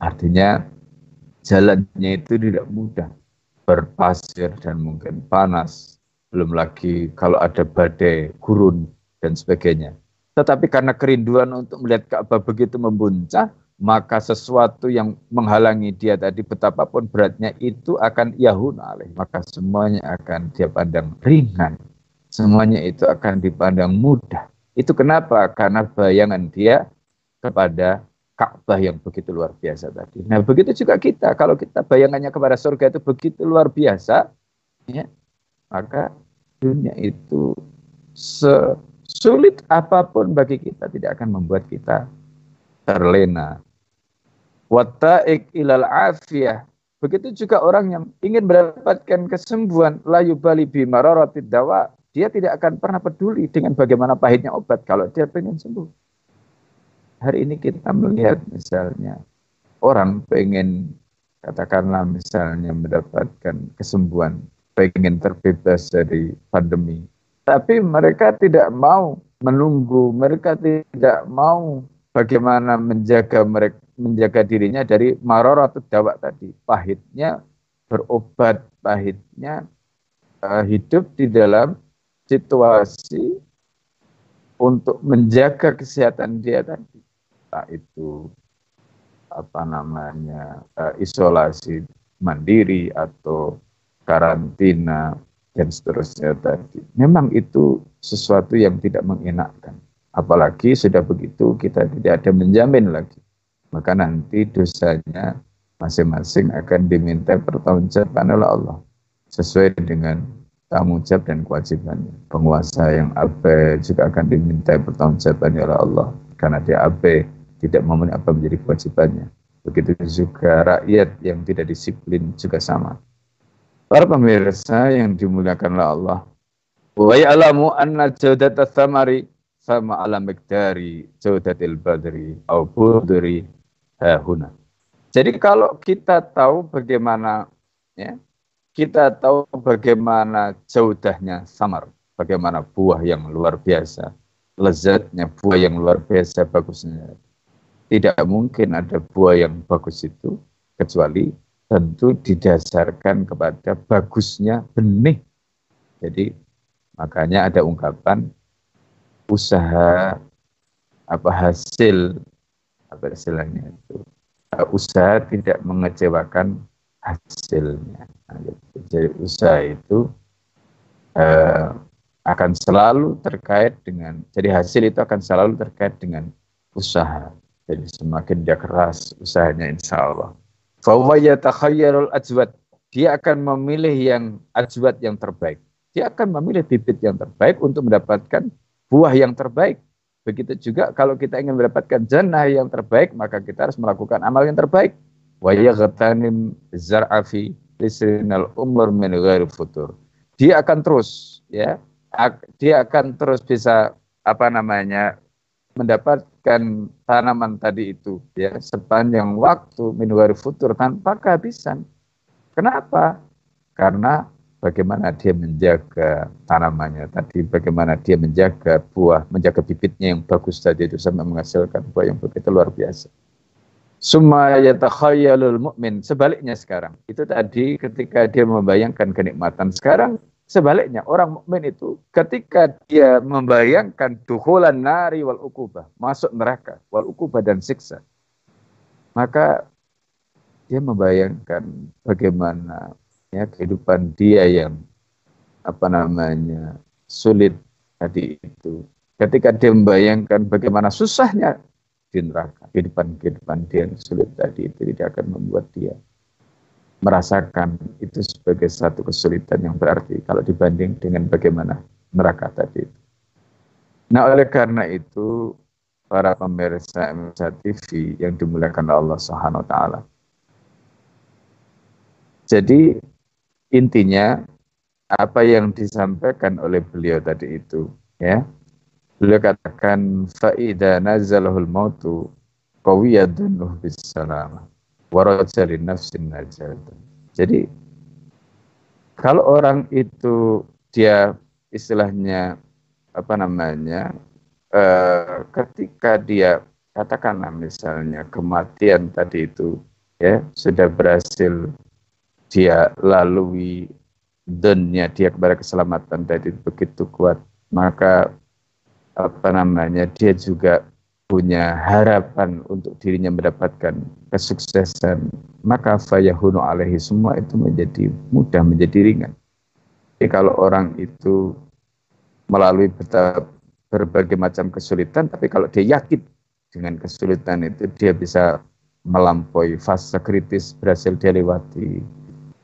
Artinya 0.00 0.64
jalannya 1.44 2.16
itu 2.16 2.40
tidak 2.40 2.64
mudah, 2.72 3.12
berpasir 3.68 4.56
dan 4.64 4.80
mungkin 4.80 5.20
panas. 5.28 6.00
Belum 6.32 6.56
lagi 6.56 7.12
kalau 7.12 7.36
ada 7.36 7.60
badai, 7.60 8.32
gurun 8.40 8.88
dan 9.20 9.36
sebagainya. 9.36 9.92
Tetapi 10.40 10.72
karena 10.72 10.96
kerinduan 10.96 11.52
untuk 11.52 11.84
melihat 11.84 12.08
Ka'bah 12.08 12.40
begitu 12.40 12.80
membuncah, 12.80 13.52
maka 13.76 14.16
sesuatu 14.24 14.88
yang 14.88 15.20
menghalangi 15.28 15.92
dia 15.92 16.16
tadi 16.16 16.40
betapapun 16.40 17.04
beratnya 17.12 17.52
itu 17.60 18.00
akan 18.00 18.32
yahun 18.40 18.80
alaih. 18.80 19.12
Maka 19.12 19.44
semuanya 19.44 20.00
akan 20.16 20.48
dia 20.56 20.72
pandang 20.72 21.12
ringan 21.20 21.76
semuanya 22.30 22.80
itu 22.80 23.04
akan 23.04 23.42
dipandang 23.42 23.92
mudah. 23.92 24.48
Itu 24.78 24.94
kenapa? 24.94 25.50
Karena 25.52 25.84
bayangan 25.84 26.48
dia 26.48 26.86
kepada 27.42 28.06
Ka'bah 28.38 28.80
yang 28.80 28.96
begitu 28.96 29.36
luar 29.36 29.52
biasa 29.52 29.92
tadi. 29.92 30.24
Nah, 30.24 30.40
begitu 30.40 30.72
juga 30.72 30.96
kita. 30.96 31.36
Kalau 31.36 31.58
kita 31.60 31.84
bayangannya 31.84 32.32
kepada 32.32 32.56
surga 32.56 32.88
itu 32.88 33.00
begitu 33.02 33.44
luar 33.44 33.68
biasa, 33.68 34.32
ya, 34.88 35.04
maka 35.68 36.08
dunia 36.56 36.96
itu 36.96 37.52
sesulit 39.10 39.66
apa 39.66 40.06
pun 40.06 40.30
bagi 40.30 40.62
kita 40.62 40.86
tidak 40.86 41.18
akan 41.18 41.42
membuat 41.42 41.66
kita 41.66 42.06
terlena. 42.86 43.58
Wata'ik 44.70 45.50
ilal 45.50 45.82
afiyah. 45.82 46.62
Begitu 47.02 47.32
juga 47.44 47.58
orang 47.58 47.90
yang 47.90 48.04
ingin 48.22 48.46
mendapatkan 48.46 49.26
kesembuhan 49.26 49.98
layu 50.06 50.38
bali 50.38 50.68
bimararati 50.68 51.42
dawa 51.42 51.90
dia 52.10 52.26
tidak 52.26 52.58
akan 52.58 52.78
pernah 52.78 52.98
peduli 52.98 53.46
dengan 53.46 53.74
bagaimana 53.74 54.18
pahitnya 54.18 54.50
obat 54.50 54.82
kalau 54.82 55.06
dia 55.10 55.30
pengen 55.30 55.58
sembuh. 55.58 55.86
Hari 57.22 57.46
ini 57.46 57.54
kita 57.60 57.90
melihat 57.94 58.42
misalnya 58.50 59.20
orang 59.80 60.24
pengen 60.26 60.92
katakanlah 61.40 62.04
misalnya 62.04 62.74
mendapatkan 62.74 63.56
kesembuhan, 63.78 64.42
pengen 64.74 65.22
terbebas 65.22 65.88
dari 65.88 66.34
pandemi. 66.52 67.04
Tapi 67.44 67.80
mereka 67.82 68.36
tidak 68.36 68.68
mau 68.70 69.18
menunggu, 69.40 70.12
mereka 70.12 70.54
tidak 70.54 71.24
mau 71.26 71.82
bagaimana 72.12 72.76
menjaga 72.76 73.42
mereka 73.42 73.80
menjaga 74.00 74.40
dirinya 74.42 74.80
dari 74.80 75.12
maror 75.20 75.60
atau 75.60 75.84
dawak 75.92 76.20
tadi. 76.24 76.48
Pahitnya 76.64 77.44
berobat, 77.92 78.64
pahitnya 78.80 79.68
uh, 80.40 80.64
hidup 80.64 81.12
di 81.20 81.28
dalam 81.28 81.76
situasi 82.24 83.36
untuk 84.56 85.00
menjaga 85.04 85.76
kesehatan 85.76 86.40
dia 86.40 86.64
tadi, 86.64 87.00
tak 87.52 87.68
itu 87.68 88.28
apa 89.30 89.62
namanya 89.62 90.64
uh, 90.80 90.92
isolasi 91.00 91.84
mandiri 92.20 92.92
atau 92.92 93.56
karantina 94.04 95.16
dan 95.54 95.68
seterusnya 95.70 96.36
tadi. 96.38 96.82
Memang 96.94 97.34
itu 97.34 97.82
sesuatu 97.98 98.54
yang 98.54 98.78
tidak 98.78 99.02
mengenakkan. 99.02 99.74
Apalagi 100.14 100.74
sudah 100.74 101.02
begitu 101.02 101.54
kita 101.58 101.86
tidak 101.86 102.22
ada 102.22 102.30
menjamin 102.34 102.90
lagi. 102.90 103.18
Maka 103.70 103.94
nanti 103.94 104.42
dosanya 104.50 105.38
masing-masing 105.78 106.50
akan 106.50 106.90
diminta 106.90 107.38
pertanggungjawaban 107.38 108.34
oleh 108.34 108.48
Allah 108.50 108.76
sesuai 109.30 109.78
dengan 109.86 110.26
tanggung 110.70 111.02
jawab 111.06 111.26
dan 111.26 111.46
kewajibannya. 111.46 112.14
Penguasa 112.30 112.90
yang 112.90 113.10
abe 113.14 113.78
juga 113.82 114.10
akan 114.10 114.26
diminta 114.26 114.74
pertanggungjawabannya 114.78 115.62
oleh 115.66 115.78
Allah 115.78 116.08
karena 116.38 116.58
dia 116.62 116.82
abe 116.82 117.26
tidak 117.62 117.82
memenuhi 117.86 118.14
apa 118.14 118.28
menjadi 118.34 118.56
kewajibannya. 118.66 119.26
Begitu 119.60 119.92
juga 120.08 120.64
rakyat 120.64 121.20
yang 121.20 121.44
tidak 121.44 121.68
disiplin 121.68 122.32
juga 122.34 122.58
sama. 122.58 122.96
Para 123.90 124.06
pemirsa 124.06 124.94
yang 124.94 125.18
dimuliakan 125.18 125.74
oleh 125.74 125.88
Allah. 125.98 126.18
Wa 126.94 127.10
ya'lamu 127.10 127.74
anna 127.74 128.06
jawdata 128.14 128.62
thamari 128.62 129.26
sama 129.58 129.98
ala 129.98 130.22
miqdari 130.22 131.10
jawdatil 131.18 131.74
badri 131.74 132.38
au 132.46 132.62
budri 132.70 133.42
hahuna. 133.98 134.54
Jadi 135.10 135.34
kalau 135.42 135.74
kita 135.82 136.22
tahu 136.22 136.70
bagaimana 136.70 137.50
ya, 137.98 138.14
kita 138.78 139.10
tahu 139.10 139.50
bagaimana 139.58 140.54
jaudahnya 140.70 141.42
samar, 141.50 141.90
bagaimana 142.14 142.62
buah 142.62 143.02
yang 143.02 143.26
luar 143.26 143.58
biasa, 143.58 144.14
lezatnya 144.54 145.26
buah 145.42 145.66
yang 145.66 145.82
luar 145.82 145.98
biasa 145.98 146.46
bagusnya. 146.46 147.18
Tidak 147.90 148.22
mungkin 148.22 148.70
ada 148.70 149.02
buah 149.02 149.34
yang 149.34 149.66
bagus 149.66 150.06
itu 150.06 150.38
kecuali 150.78 151.34
tentu 151.70 152.18
didasarkan 152.18 153.30
kepada 153.30 153.78
bagusnya 153.78 154.66
benih. 154.74 155.22
Jadi 156.02 156.34
makanya 156.98 157.46
ada 157.46 157.62
ungkapan 157.62 158.26
usaha 159.30 160.18
apa 161.06 161.30
hasil 161.30 162.18
apa 162.90 163.14
istilahnya 163.14 163.70
itu 163.70 164.02
usaha 164.74 165.22
tidak 165.30 165.62
mengecewakan 165.62 166.58
hasilnya. 167.00 168.10
Nah, 168.26 168.36
gitu. 168.42 168.76
Jadi 168.90 169.08
usaha 169.22 169.58
itu 169.62 170.10
eh, 171.14 171.70
akan 172.26 172.50
selalu 172.52 173.16
terkait 173.24 173.78
dengan, 173.80 174.20
jadi 174.34 174.60
hasil 174.60 174.84
itu 174.84 174.98
akan 175.00 175.20
selalu 175.22 175.56
terkait 175.56 175.96
dengan 175.96 176.28
usaha. 176.76 177.32
Jadi 177.64 177.86
semakin 177.96 178.42
dia 178.42 178.58
keras 178.58 179.14
usahanya 179.22 179.70
insya 179.70 180.02
Allah. 180.02 180.34
Ajwad. 182.12 182.50
Dia 182.90 183.14
akan 183.14 183.36
memilih 183.54 183.94
yang 183.94 184.24
ajwad 184.56 184.98
yang 184.98 185.14
terbaik. 185.14 185.62
Dia 185.94 186.10
akan 186.10 186.38
memilih 186.40 186.66
bibit 186.66 186.98
yang 187.02 187.18
terbaik 187.18 187.58
untuk 187.62 187.86
mendapatkan 187.86 188.50
buah 188.90 189.14
yang 189.14 189.34
terbaik. 189.34 189.78
Begitu 190.26 190.70
juga 190.70 190.92
kalau 190.92 191.16
kita 191.16 191.40
ingin 191.40 191.56
mendapatkan 191.56 192.04
jannah 192.04 192.44
yang 192.50 192.68
terbaik, 192.68 193.14
maka 193.16 193.40
kita 193.40 193.70
harus 193.70 193.78
melakukan 193.80 194.20
amal 194.20 194.44
yang 194.44 194.58
terbaik 194.58 194.94
wa 195.40 195.56
yaghtanim 195.56 196.52
zar'a 196.76 197.24
fi 197.24 197.56
lisrinal 197.80 198.52
umur 198.54 198.92
min 198.92 199.16
ghairi 199.16 199.48
futur. 199.48 199.96
Dia 200.36 200.60
akan 200.60 200.84
terus 200.84 201.40
ya, 201.48 201.80
dia 202.60 202.84
akan 202.84 203.16
terus 203.16 203.40
bisa 203.40 203.96
apa 204.20 204.46
namanya 204.52 205.16
mendapatkan 205.80 206.60
tanaman 207.08 207.56
tadi 207.56 207.96
itu 207.96 208.20
ya 208.36 208.60
sepanjang 208.60 209.40
waktu 209.40 209.96
min 209.96 210.12
ghairi 210.12 210.36
futur 210.36 210.76
tanpa 210.76 211.16
kehabisan. 211.16 211.88
Kenapa? 212.52 213.16
Karena 213.72 214.28
bagaimana 214.60 215.08
dia 215.16 215.32
menjaga 215.32 216.28
tanamannya 216.44 217.08
tadi, 217.08 217.40
bagaimana 217.48 217.96
dia 217.96 218.20
menjaga 218.20 218.84
buah, 218.92 219.24
menjaga 219.32 219.64
bibitnya 219.64 220.12
yang 220.12 220.20
bagus 220.20 220.60
tadi 220.60 220.84
itu 220.84 221.00
sampai 221.00 221.24
menghasilkan 221.24 221.80
buah 221.96 222.12
yang 222.12 222.20
begitu 222.20 222.52
luar 222.52 222.68
biasa. 222.68 223.08
Summa 224.00 224.56
yatakhayyalul 224.60 225.60
mu'min. 225.60 226.00
Sebaliknya 226.00 226.56
sekarang. 226.56 226.96
Itu 227.04 227.28
tadi 227.28 227.76
ketika 227.76 228.24
dia 228.24 228.48
membayangkan 228.48 229.12
kenikmatan. 229.12 229.76
Sekarang 229.76 230.16
sebaliknya. 230.50 231.06
Orang 231.06 231.38
mukmin 231.38 231.70
itu 231.70 232.02
ketika 232.10 232.74
dia 232.90 233.22
membayangkan 233.22 234.18
duhulan 234.26 234.74
nari 234.74 235.22
wal 235.22 235.38
ukubah. 235.38 235.86
Masuk 236.02 236.34
neraka. 236.34 236.82
Wal 236.90 237.06
ukubah 237.06 237.38
dan 237.38 237.62
siksa. 237.62 238.02
Maka 239.14 239.70
dia 240.66 240.82
membayangkan 240.82 241.62
bagaimana 242.02 242.98
ya 243.30 243.46
kehidupan 243.46 244.18
dia 244.18 244.42
yang 244.50 244.82
apa 245.62 245.86
namanya 245.86 246.74
sulit 247.06 247.54
tadi 248.02 248.34
itu. 248.42 248.82
Ketika 249.14 249.54
dia 249.54 249.70
membayangkan 249.70 250.50
bagaimana 250.50 250.90
susahnya 250.90 251.62
di 252.10 252.26
neraka. 252.26 252.66
Kehidupan-kehidupan 252.74 253.70
dia 253.70 253.86
yang 253.86 253.94
sulit 254.02 254.26
tadi 254.34 254.66
itu 254.66 254.82
tidak 254.90 255.14
akan 255.14 255.38
membuat 255.38 255.70
dia 255.70 255.94
merasakan 257.00 257.80
itu 258.00 258.20
sebagai 258.20 258.68
satu 258.68 259.04
kesulitan 259.04 259.64
yang 259.64 259.76
berarti 259.76 260.20
kalau 260.24 260.44
dibanding 260.44 260.96
dengan 261.00 261.28
bagaimana 261.28 261.80
neraka 262.12 262.52
tadi. 262.52 262.84
Nah 264.12 264.28
oleh 264.28 264.48
karena 264.48 264.84
itu 264.90 265.54
para 266.10 266.34
pemirsa 266.34 267.14
MSA 267.14 267.54
TV 267.62 268.14
yang 268.18 268.34
dimuliakan 268.36 268.90
Allah 268.90 269.18
Subhanahu 269.18 269.64
taala. 269.64 270.00
Jadi 272.50 272.98
intinya 273.70 274.42
apa 275.06 275.46
yang 275.46 275.70
disampaikan 275.70 276.58
oleh 276.58 276.82
beliau 276.82 277.22
tadi 277.22 277.58
itu 277.58 277.86
ya 278.18 278.42
Beliau 279.20 279.36
katakan 279.36 280.24
faida 280.32 280.96
nazalahul 280.96 281.68
mautu 281.68 282.32
qawiyadun 282.80 283.60
bis 283.84 284.00
nafsin 285.12 286.30
najat. 286.30 286.78
Jadi 287.34 287.66
kalau 289.18 289.44
orang 289.44 289.86
itu 289.92 290.64
dia 290.90 291.36
istilahnya 291.70 292.58
apa 293.14 293.34
namanya 293.36 294.14
uh, 294.74 295.46
ketika 295.50 296.18
dia 296.18 296.62
katakanlah 296.94 297.54
misalnya 297.54 298.26
kematian 298.30 299.10
tadi 299.14 299.46
itu 299.46 299.78
ya 300.18 300.42
sudah 300.58 300.90
berhasil 300.90 301.70
dia 302.50 302.90
lalui 302.98 303.86
dunia 304.46 305.06
dia 305.06 305.30
kepada 305.30 305.54
keselamatan 305.54 306.26
tadi 306.26 306.50
begitu 306.50 307.06
kuat 307.14 307.38
maka 307.70 308.34
apa 309.14 309.48
namanya 309.54 310.10
dia 310.10 310.34
juga 310.34 310.89
punya 311.30 311.78
harapan 311.86 312.58
untuk 312.66 312.98
dirinya 312.98 313.30
mendapatkan 313.30 314.02
kesuksesan 314.34 315.30
maka 315.62 315.94
fayahunu 315.94 316.58
alaihi 316.58 316.98
semua 316.98 317.38
itu 317.38 317.54
menjadi 317.54 318.10
mudah 318.34 318.66
menjadi 318.66 318.98
ringan. 319.06 319.32
Jadi 320.18 320.26
kalau 320.26 320.58
orang 320.58 320.98
itu 320.98 321.54
melalui 322.50 322.90
berbagai 323.94 324.34
macam 324.34 324.74
kesulitan 324.74 325.30
tapi 325.30 325.46
kalau 325.46 325.70
dia 325.70 325.86
yakin 325.86 326.18
dengan 326.74 326.98
kesulitan 326.98 327.62
itu 327.62 327.86
dia 327.94 328.10
bisa 328.10 328.58
melampaui 329.06 329.78
fase 329.78 330.18
kritis 330.18 330.74
berhasil 330.82 331.14
dia 331.14 331.30
lewati. 331.30 332.02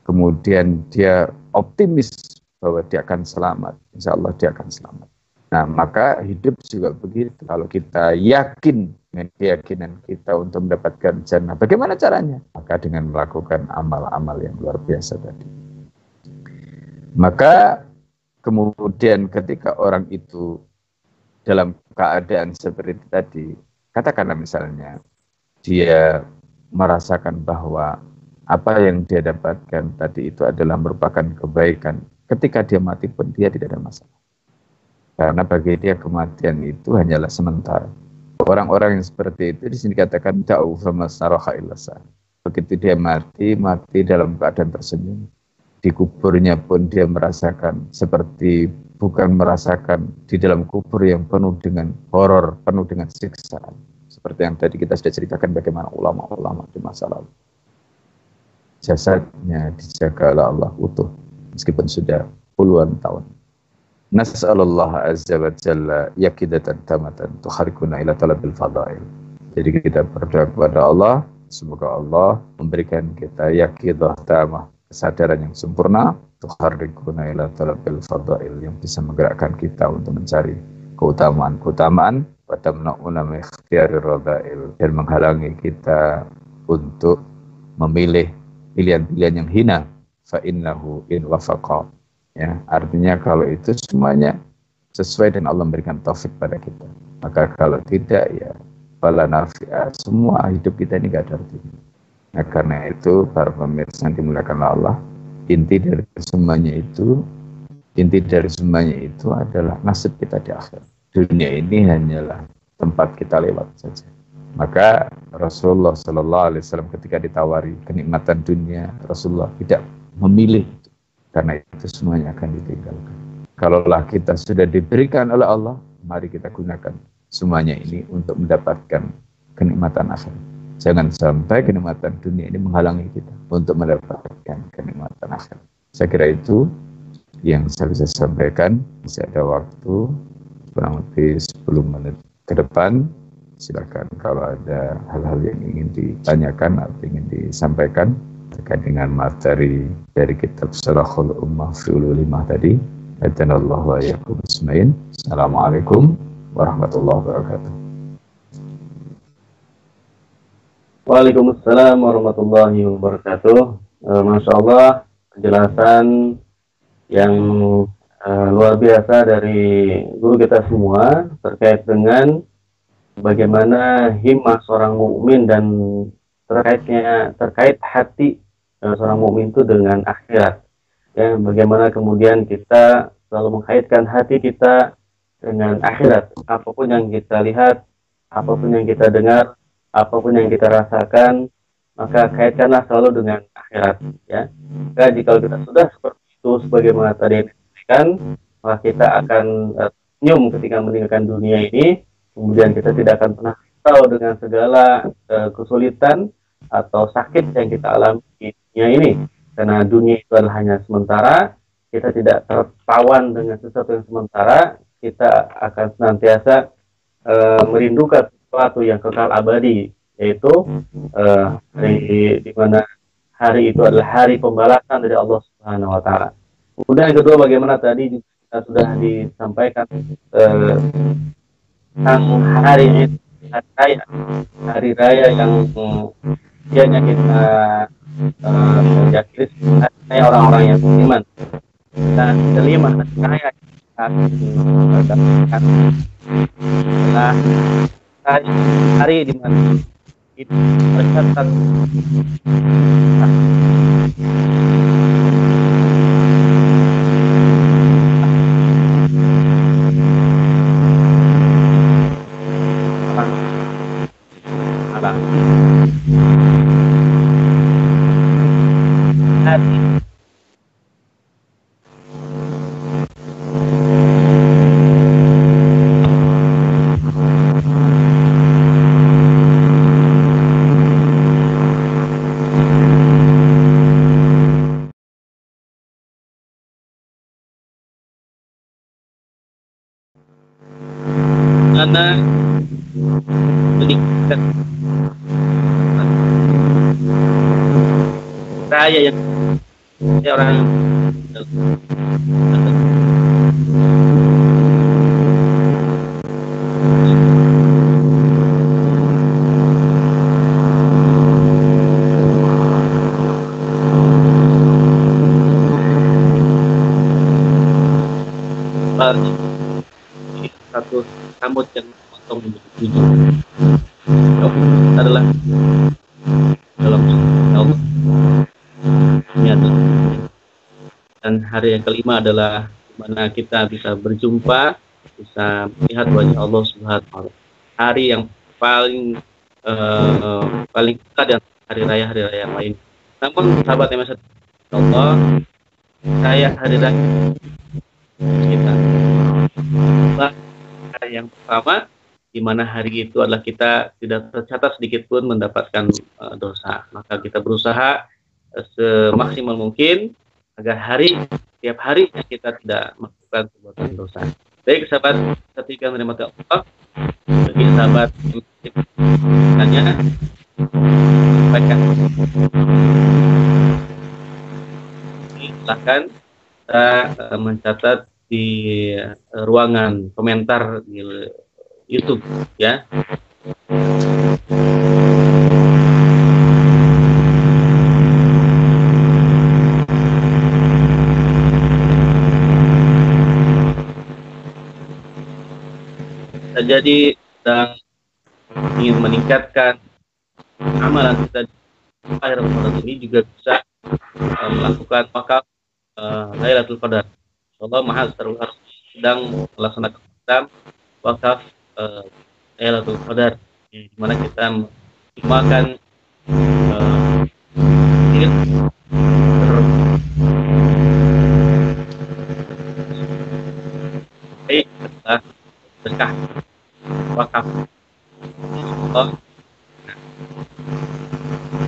Kemudian 0.03 0.83
dia 0.91 1.31
optimis 1.55 2.11
bahwa 2.59 2.83
dia 2.91 2.99
akan 2.99 3.23
selamat. 3.23 3.79
Insya 3.95 4.11
Allah 4.11 4.31
dia 4.35 4.51
akan 4.51 4.67
selamat 4.67 5.16
Nah, 5.47 5.63
maka 5.63 6.19
hidup 6.27 6.59
juga 6.67 6.91
begitu. 6.91 7.31
Kalau 7.47 7.71
kita 7.71 8.11
yakin 8.19 8.91
dengan 8.91 9.27
keyakinan 9.39 9.91
kita 10.03 10.35
untuk 10.35 10.67
mendapatkan 10.67 11.23
jannah, 11.23 11.55
bagaimana 11.55 11.95
caranya? 11.95 12.43
Maka 12.51 12.75
dengan 12.75 13.07
melakukan 13.07 13.63
amal-amal 13.71 14.35
yang 14.43 14.59
luar 14.59 14.75
biasa 14.83 15.15
tadi. 15.23 15.47
Maka 17.15 17.81
kemudian 18.43 19.31
ketika 19.31 19.79
orang 19.79 20.05
itu 20.11 20.59
dalam 21.47 21.79
keadaan 21.95 22.51
seperti 22.51 22.99
tadi, 23.07 23.55
katakanlah 23.95 24.35
misalnya 24.35 24.99
dia 25.63 26.27
merasakan 26.75 27.39
bahwa 27.47 28.03
apa 28.47 28.71
yang 28.83 29.07
dia 29.07 29.23
dapatkan 29.23 29.95
tadi 29.95 30.27
itu 30.27 30.43
adalah 30.43 30.75
merupakan 30.75 31.23
kebaikan. 31.23 32.03
Ketika 32.27 32.67
dia 32.67 32.83
mati 32.83 33.07
pun 33.07 33.31
dia 33.31 33.47
tidak 33.47 33.71
ada 33.71 33.79
masalah. 33.79 34.11
Karena 35.17 35.41
bagi 35.41 35.73
dia 35.81 35.97
kematian 35.97 36.61
itu 36.61 36.93
hanyalah 36.93 37.27
sementara. 37.27 37.89
Orang-orang 38.45 39.01
yang 39.01 39.05
seperti 39.05 39.57
itu 39.57 39.65
di 39.65 39.73
sini 39.73 39.91
dikatakan 39.97 40.45
Begitu 42.45 42.77
dia 42.77 42.93
mati, 42.93 43.57
mati 43.57 44.05
dalam 44.05 44.37
keadaan 44.37 44.69
tersenyum. 44.69 45.25
Di 45.81 45.89
kuburnya 45.89 46.53
pun 46.61 46.85
dia 46.85 47.09
merasakan 47.09 47.89
seperti 47.89 48.69
bukan 48.97 49.37
merasakan 49.37 50.09
di 50.29 50.37
dalam 50.37 50.69
kubur 50.69 51.01
yang 51.01 51.25
penuh 51.25 51.57
dengan 51.61 51.97
horor, 52.13 52.61
penuh 52.61 52.85
dengan 52.85 53.09
siksaan. 53.09 53.73
Seperti 54.05 54.45
yang 54.45 54.55
tadi 54.57 54.77
kita 54.77 54.97
sudah 54.97 55.13
ceritakan 55.13 55.49
bagaimana 55.53 55.89
ulama-ulama 55.93 56.65
di 56.69 56.77
masa 56.81 57.09
lalu. 57.09 57.29
Jasadnya 58.81 59.73
dijaga 59.73 60.33
oleh 60.33 60.45
Allah 60.45 60.71
utuh 60.77 61.09
meskipun 61.57 61.89
sudah 61.89 62.29
puluhan 62.53 62.97
tahun. 63.01 63.25
Nas'alullah 64.07 65.03
azza 65.03 65.35
wa 65.35 65.51
jalla 65.51 66.07
yakidatan 66.15 66.79
tamatan 66.87 67.27
tukharikuna 67.43 67.99
ila 67.99 68.15
talabil 68.15 68.55
fadail. 68.55 69.03
Jadi 69.51 69.83
kita 69.83 70.07
berdoa 70.07 70.47
kepada 70.47 70.79
Allah, 70.87 71.15
semoga 71.51 71.99
Allah 71.99 72.39
memberikan 72.55 73.11
kita 73.19 73.51
yakidah 73.51 74.15
tamah, 74.23 74.71
kesadaran 74.87 75.43
yang 75.43 75.51
sempurna, 75.51 76.15
tukharikuna 76.39 77.35
ila 77.35 77.51
talabil 77.59 77.99
fadail 78.07 78.55
yang 78.63 78.79
bisa 78.79 79.03
menggerakkan 79.03 79.51
kita 79.59 79.91
untuk 79.91 80.15
mencari 80.23 80.55
keutamaan-keutamaan 80.95 82.23
pada 82.47 82.71
tamna'una 82.71 83.27
ikhtiyari 83.43 83.99
radhail 83.99 84.71
dan 84.79 84.89
menghalangi 84.95 85.51
kita 85.59 86.23
untuk 86.71 87.19
memilih 87.75 88.31
pilihan-pilihan 88.71 89.43
yang 89.43 89.49
hina 89.51 89.79
fa 90.23 90.39
innahu 90.47 91.03
in 91.11 91.27
wafaqa 91.27 91.96
Ya, 92.37 92.61
artinya 92.69 93.17
kalau 93.17 93.49
itu 93.49 93.73
semuanya 93.89 94.37
sesuai 94.93 95.33
dengan 95.33 95.57
Allah 95.57 95.65
memberikan 95.65 95.97
taufik 96.05 96.29
pada 96.37 96.61
kita. 96.61 96.85
Maka 97.25 97.49
kalau 97.57 97.81
tidak 97.89 98.29
ya 98.29 98.53
bala 99.01 99.25
nafi'a 99.25 99.89
semua 100.05 100.53
hidup 100.53 100.77
kita 100.77 101.01
ini 101.01 101.09
gak 101.09 101.29
ada 101.29 101.41
artinya. 101.41 101.77
Nah 102.37 102.45
karena 102.45 102.77
itu 102.93 103.25
para 103.33 103.49
pemirsa 103.49 104.05
yang 104.05 104.21
dimuliakan 104.21 104.61
Allah, 104.61 104.95
inti 105.49 105.81
dari 105.81 106.05
semuanya 106.21 106.77
itu 106.77 107.25
inti 107.97 108.21
dari 108.21 108.49
semuanya 108.53 108.93
itu 109.01 109.33
adalah 109.33 109.81
nasib 109.81 110.13
kita 110.21 110.37
di 110.45 110.53
akhir. 110.53 110.81
Dunia 111.17 111.57
ini 111.57 111.89
hanyalah 111.89 112.45
tempat 112.77 113.17
kita 113.17 113.41
lewat 113.41 113.65
saja. 113.81 114.05
Maka 114.57 115.09
Rasulullah 115.33 115.97
Shallallahu 115.97 116.45
Alaihi 116.53 116.61
Wasallam 116.65 116.89
ketika 116.93 117.17
ditawari 117.21 117.73
kenikmatan 117.89 118.45
dunia, 118.45 118.89
Rasulullah 119.09 119.49
tidak 119.61 119.81
memilih 120.17 120.65
karena 121.37 121.61
itu 121.61 121.85
semuanya 121.85 122.33
akan 122.33 122.49
ditinggalkan. 122.57 123.15
Kalaulah 123.61 124.09
kita 124.09 124.33
sudah 124.33 124.65
diberikan 124.65 125.29
oleh 125.29 125.45
Allah, 125.45 125.77
mari 126.01 126.33
kita 126.33 126.49
gunakan 126.49 126.97
semuanya 127.29 127.77
ini 127.77 128.01
untuk 128.09 128.41
mendapatkan 128.41 129.05
kenikmatan 129.53 130.09
akhir. 130.09 130.33
Jangan 130.81 131.13
sampai 131.13 131.61
kenikmatan 131.61 132.17
dunia 132.25 132.49
ini 132.49 132.57
menghalangi 132.57 133.05
kita 133.13 133.29
untuk 133.53 133.77
mendapatkan 133.77 134.57
kenikmatan 134.73 135.29
akhir. 135.29 135.61
Saya 135.93 136.09
kira 136.09 136.33
itu 136.33 136.65
yang 137.45 137.69
saya 137.69 137.93
bisa 137.93 138.09
sampaikan. 138.09 138.81
Masih 139.05 139.21
ada 139.29 139.45
waktu 139.45 140.09
kurang 140.73 141.05
lebih 141.05 141.37
10 141.37 141.93
menit 141.93 142.15
ke 142.49 142.57
depan 142.57 143.05
silakan 143.57 144.05
kalau 144.21 144.53
ada 144.53 145.01
hal-hal 145.09 145.41
yang 145.41 145.57
ingin 145.65 145.89
ditanyakan 145.93 146.77
atau 146.77 147.01
ingin 147.01 147.25
disampaikan 147.29 148.13
terkait 148.55 148.81
dengan 148.85 149.11
materi 149.11 149.87
dari 150.15 150.33
kitab 150.37 150.71
Salahul 150.71 151.35
Ummah 151.41 151.75
fi 151.75 151.91
tadi. 152.47 152.73
Allah 153.17 153.81
wa 153.81 153.97
yakum 153.97 154.37
ismain. 154.45 154.93
Assalamualaikum 155.17 156.13
warahmatullahi 156.53 157.17
wabarakatuh. 157.17 157.71
Waalaikumsalam 161.07 161.97
warahmatullahi 161.97 162.83
wabarakatuh. 162.83 163.57
Uh, 164.03 164.21
Masya 164.27 164.51
Allah 164.53 165.07
penjelasan 165.33 166.05
yang 167.07 167.33
uh, 168.21 168.49
luar 168.51 168.75
biasa 168.75 169.23
dari 169.23 170.03
guru 170.19 170.35
kita 170.35 170.67
semua 170.67 171.31
terkait 171.41 171.87
dengan 171.87 172.43
bagaimana 173.17 174.13
himmah 174.19 174.61
seorang 174.67 174.93
mukmin 174.99 175.47
dan 175.47 175.63
terkaitnya 176.47 177.35
terkait 177.35 177.77
hati 177.83 178.39
uh, 178.81 178.95
seorang 178.95 179.19
mukmin 179.19 179.51
itu 179.51 179.61
dengan 179.67 180.01
akhirat. 180.07 180.63
Ya, 181.17 181.33
bagaimana 181.35 181.89
kemudian 181.91 182.45
kita 182.45 183.11
selalu 183.27 183.59
mengkaitkan 183.59 184.05
hati 184.05 184.39
kita 184.39 184.95
dengan 185.41 185.81
akhirat. 185.81 186.33
Apa 186.45 186.69
pun 186.71 186.87
yang 186.87 187.09
kita 187.11 187.41
lihat, 187.43 187.83
apa 188.31 188.51
pun 188.53 188.69
yang 188.71 188.85
kita 188.85 189.09
dengar, 189.09 189.57
apa 189.91 190.15
pun 190.15 190.33
yang 190.37 190.47
kita 190.47 190.69
rasakan, 190.69 191.49
maka 191.97 192.29
kaitkanlah 192.31 192.85
selalu 192.85 193.09
dengan 193.23 193.39
akhirat. 193.53 193.95
Ya, 194.29 194.53
maka 194.53 195.09
jika 195.11 195.41
kita 195.41 195.57
sudah 195.65 195.85
seperti 195.89 196.21
itu, 196.37 196.51
sebagaimana 196.69 197.11
tadi 197.17 197.49
disebutkan, 197.49 198.05
maka 198.61 198.77
kita 198.85 199.07
akan 199.25 199.45
uh, 199.77 200.49
ketika 200.53 200.77
meninggalkan 200.81 201.23
dunia 201.29 201.65
ini 201.69 202.01
kemudian 202.37 202.69
kita 202.77 202.93
tidak 202.93 203.17
akan 203.17 203.31
pernah 203.33 203.55
tahu 203.81 204.01
dengan 204.13 204.33
segala 204.37 204.85
uh, 205.09 205.49
kesulitan 205.57 206.29
atau 206.67 207.07
sakit 207.11 207.53
yang 207.55 207.67
kita 207.69 207.87
alami 207.95 208.23
di 208.41 208.49
dunia 208.73 208.87
ini 208.93 209.11
karena 209.57 209.81
dunia 209.81 210.15
itu 210.21 210.31
adalah 210.37 210.55
hanya 210.61 210.75
sementara 210.85 211.57
kita 211.89 212.11
tidak 212.13 212.45
tertawan 212.45 213.33
dengan 213.33 213.57
sesuatu 213.57 213.89
yang 213.95 214.05
sementara 214.05 214.59
kita 214.99 215.31
akan 215.61 215.87
senantiasa 215.97 216.55
uh, 217.25 217.63
merindukan 217.69 218.27
sesuatu 218.29 218.83
yang 218.83 218.99
kekal 218.99 219.31
abadi 219.31 219.93
yaitu 220.17 220.53
uh, 221.13 221.61
hari 221.77 222.41
di 222.41 222.51
mana 222.57 222.81
hari 223.37 223.69
itu 223.69 223.81
adalah 223.85 224.07
hari 224.09 224.41
pembalasan 224.41 224.97
dari 224.97 225.13
Allah 225.13 225.39
Subhanahu 225.45 225.93
wa 225.93 226.01
taala. 226.01 226.29
Kemudian 226.73 227.13
yang 227.13 227.17
kedua 227.21 227.35
bagaimana 227.37 227.77
tadi 227.77 228.17
kita 228.17 228.57
sudah 228.65 228.87
disampaikan 228.97 229.85
uh, 230.33 230.77
tentang 231.93 232.21
hari 232.65 233.09
hari 233.51 233.69
raya. 233.77 234.03
Hari 234.65 234.89
raya 234.97 235.25
yang 235.33 235.51
biasanya 236.67 236.99
kita 237.05 237.41
uh, 238.43 238.79
sebagai 239.13 240.21
orang-orang 240.25 240.63
yang 240.73 240.79
beriman. 240.81 241.21
Dan 241.97 242.33
kelima 242.53 242.89
hari 242.93 243.15
raya 243.17 243.49
kita 243.53 244.05
adalah 245.53 247.33
hari, 248.25 248.49
hari 249.01 249.17
di 249.25 249.33
mana? 249.37 249.77
Itu 250.37 250.53
tercatat 250.93 251.47
saya 298.87 299.11
yang 299.11 299.17
saya 300.21 300.31
orang 300.37 300.49
yang 300.55 300.67
satu 320.71 321.03
rambut 321.43 321.67
yang 321.75 321.87
potong 322.13 322.39
menjadi 322.45 322.67
tujuh 322.81 323.03
adalah 324.97 325.23
dalam 326.81 327.01
Allah 327.53 327.79
dan 331.27 331.43
hari 331.43 331.66
yang 331.77 331.85
kelima 331.85 332.17
adalah 332.17 332.73
mana 332.97 333.29
kita 333.29 333.69
bisa 333.69 333.93
berjumpa, 333.93 334.81
bisa 335.13 335.69
melihat 335.77 336.09
wajah 336.09 336.39
Allah 336.41 336.63
Subhanahu 336.65 337.13
wa. 337.13 337.31
Hari 337.77 338.03
yang 338.09 338.25
paling 338.57 339.21
uh, 339.61 340.65
paling 340.73 340.97
dekat 340.97 341.25
dengan 341.37 341.43
hari 341.69 341.81
raya 341.85 342.05
hari 342.09 342.21
raya 342.25 342.39
yang 342.49 342.55
lain. 342.57 342.73
Namun 343.21 343.43
sahabat 343.61 343.87
yang 343.93 344.01
masih 344.01 344.17
Allah, 344.73 345.09
saya 346.25 346.49
hari 346.57 346.77
raya 346.81 347.01
kita 348.25 348.73
yang 351.07 351.29
pertama 351.29 351.85
di 352.33 352.41
mana 352.43 352.65
hari 352.65 353.07
itu 353.07 353.21
adalah 353.21 353.39
kita 353.45 353.93
tidak 354.01 354.33
tercatat 354.33 354.81
sedikit 354.81 355.05
pun 355.05 355.29
mendapatkan 355.29 355.93
uh, 356.17 356.33
dosa. 356.33 356.89
Maka 356.89 357.21
kita 357.21 357.37
berusaha 357.45 358.09
uh, 358.57 358.65
semaksimal 358.73 359.53
mungkin 359.53 360.17
agar 360.57 360.77
hari 360.81 361.13
tiap 361.61 361.77
hari 361.77 362.09
kita 362.25 362.57
tidak 362.57 362.97
melakukan 362.97 363.43
perbuatan 363.53 363.89
dosa. 363.93 364.21
Baik 364.65 364.89
sahabat 364.89 365.15
ketika 365.63 365.93
menerima 365.93 366.33
Allah, 366.33 366.61
bagi 367.45 367.65
sahabat 367.77 368.09
tanya 369.61 369.83
sampaikan. 371.47 371.79
Silahkan 375.37 376.01
kita 376.67 376.85
uh, 377.15 377.37
mencatat 377.37 377.99
di 378.27 378.45
uh, 378.97 379.13
ruangan 379.45 380.09
komentar 380.17 380.81
di 380.83 381.05
YouTube 381.87 382.19
ya 382.59 382.83
jadi 396.67 397.15
dan 397.47 397.79
ingin 398.75 398.99
meningkatkan 398.99 399.79
amalan 400.59 401.15
kita 401.27 401.47
di 401.47 401.55
akhir 402.19 402.43
Ramadan 402.43 402.75
ini 402.83 402.93
juga 403.07 403.23
bisa 403.23 403.63
uh, 403.87 404.49
melakukan 404.51 405.07
wakaf 405.15 405.43
uh, 405.95 406.35
Lailatul 406.35 406.79
Qadar. 406.79 407.07
Allah 407.57 407.81
Maha 407.81 408.11
Terluar 408.13 408.53
sedang 408.93 409.47
melaksanakan 409.55 409.99
program 410.03 410.43
wakaf 411.01 411.39
uh, 411.79 412.03
Lailatul 412.59 412.99
Qadar 413.07 413.39
di 413.71 413.87
mana 413.95 414.13
kita 414.19 414.45
memakan 415.23 415.65
uh, 416.27 417.23
baik 424.47 424.67
berkah 425.83 426.11
wakaf 427.17 427.45
Allah 428.93 429.17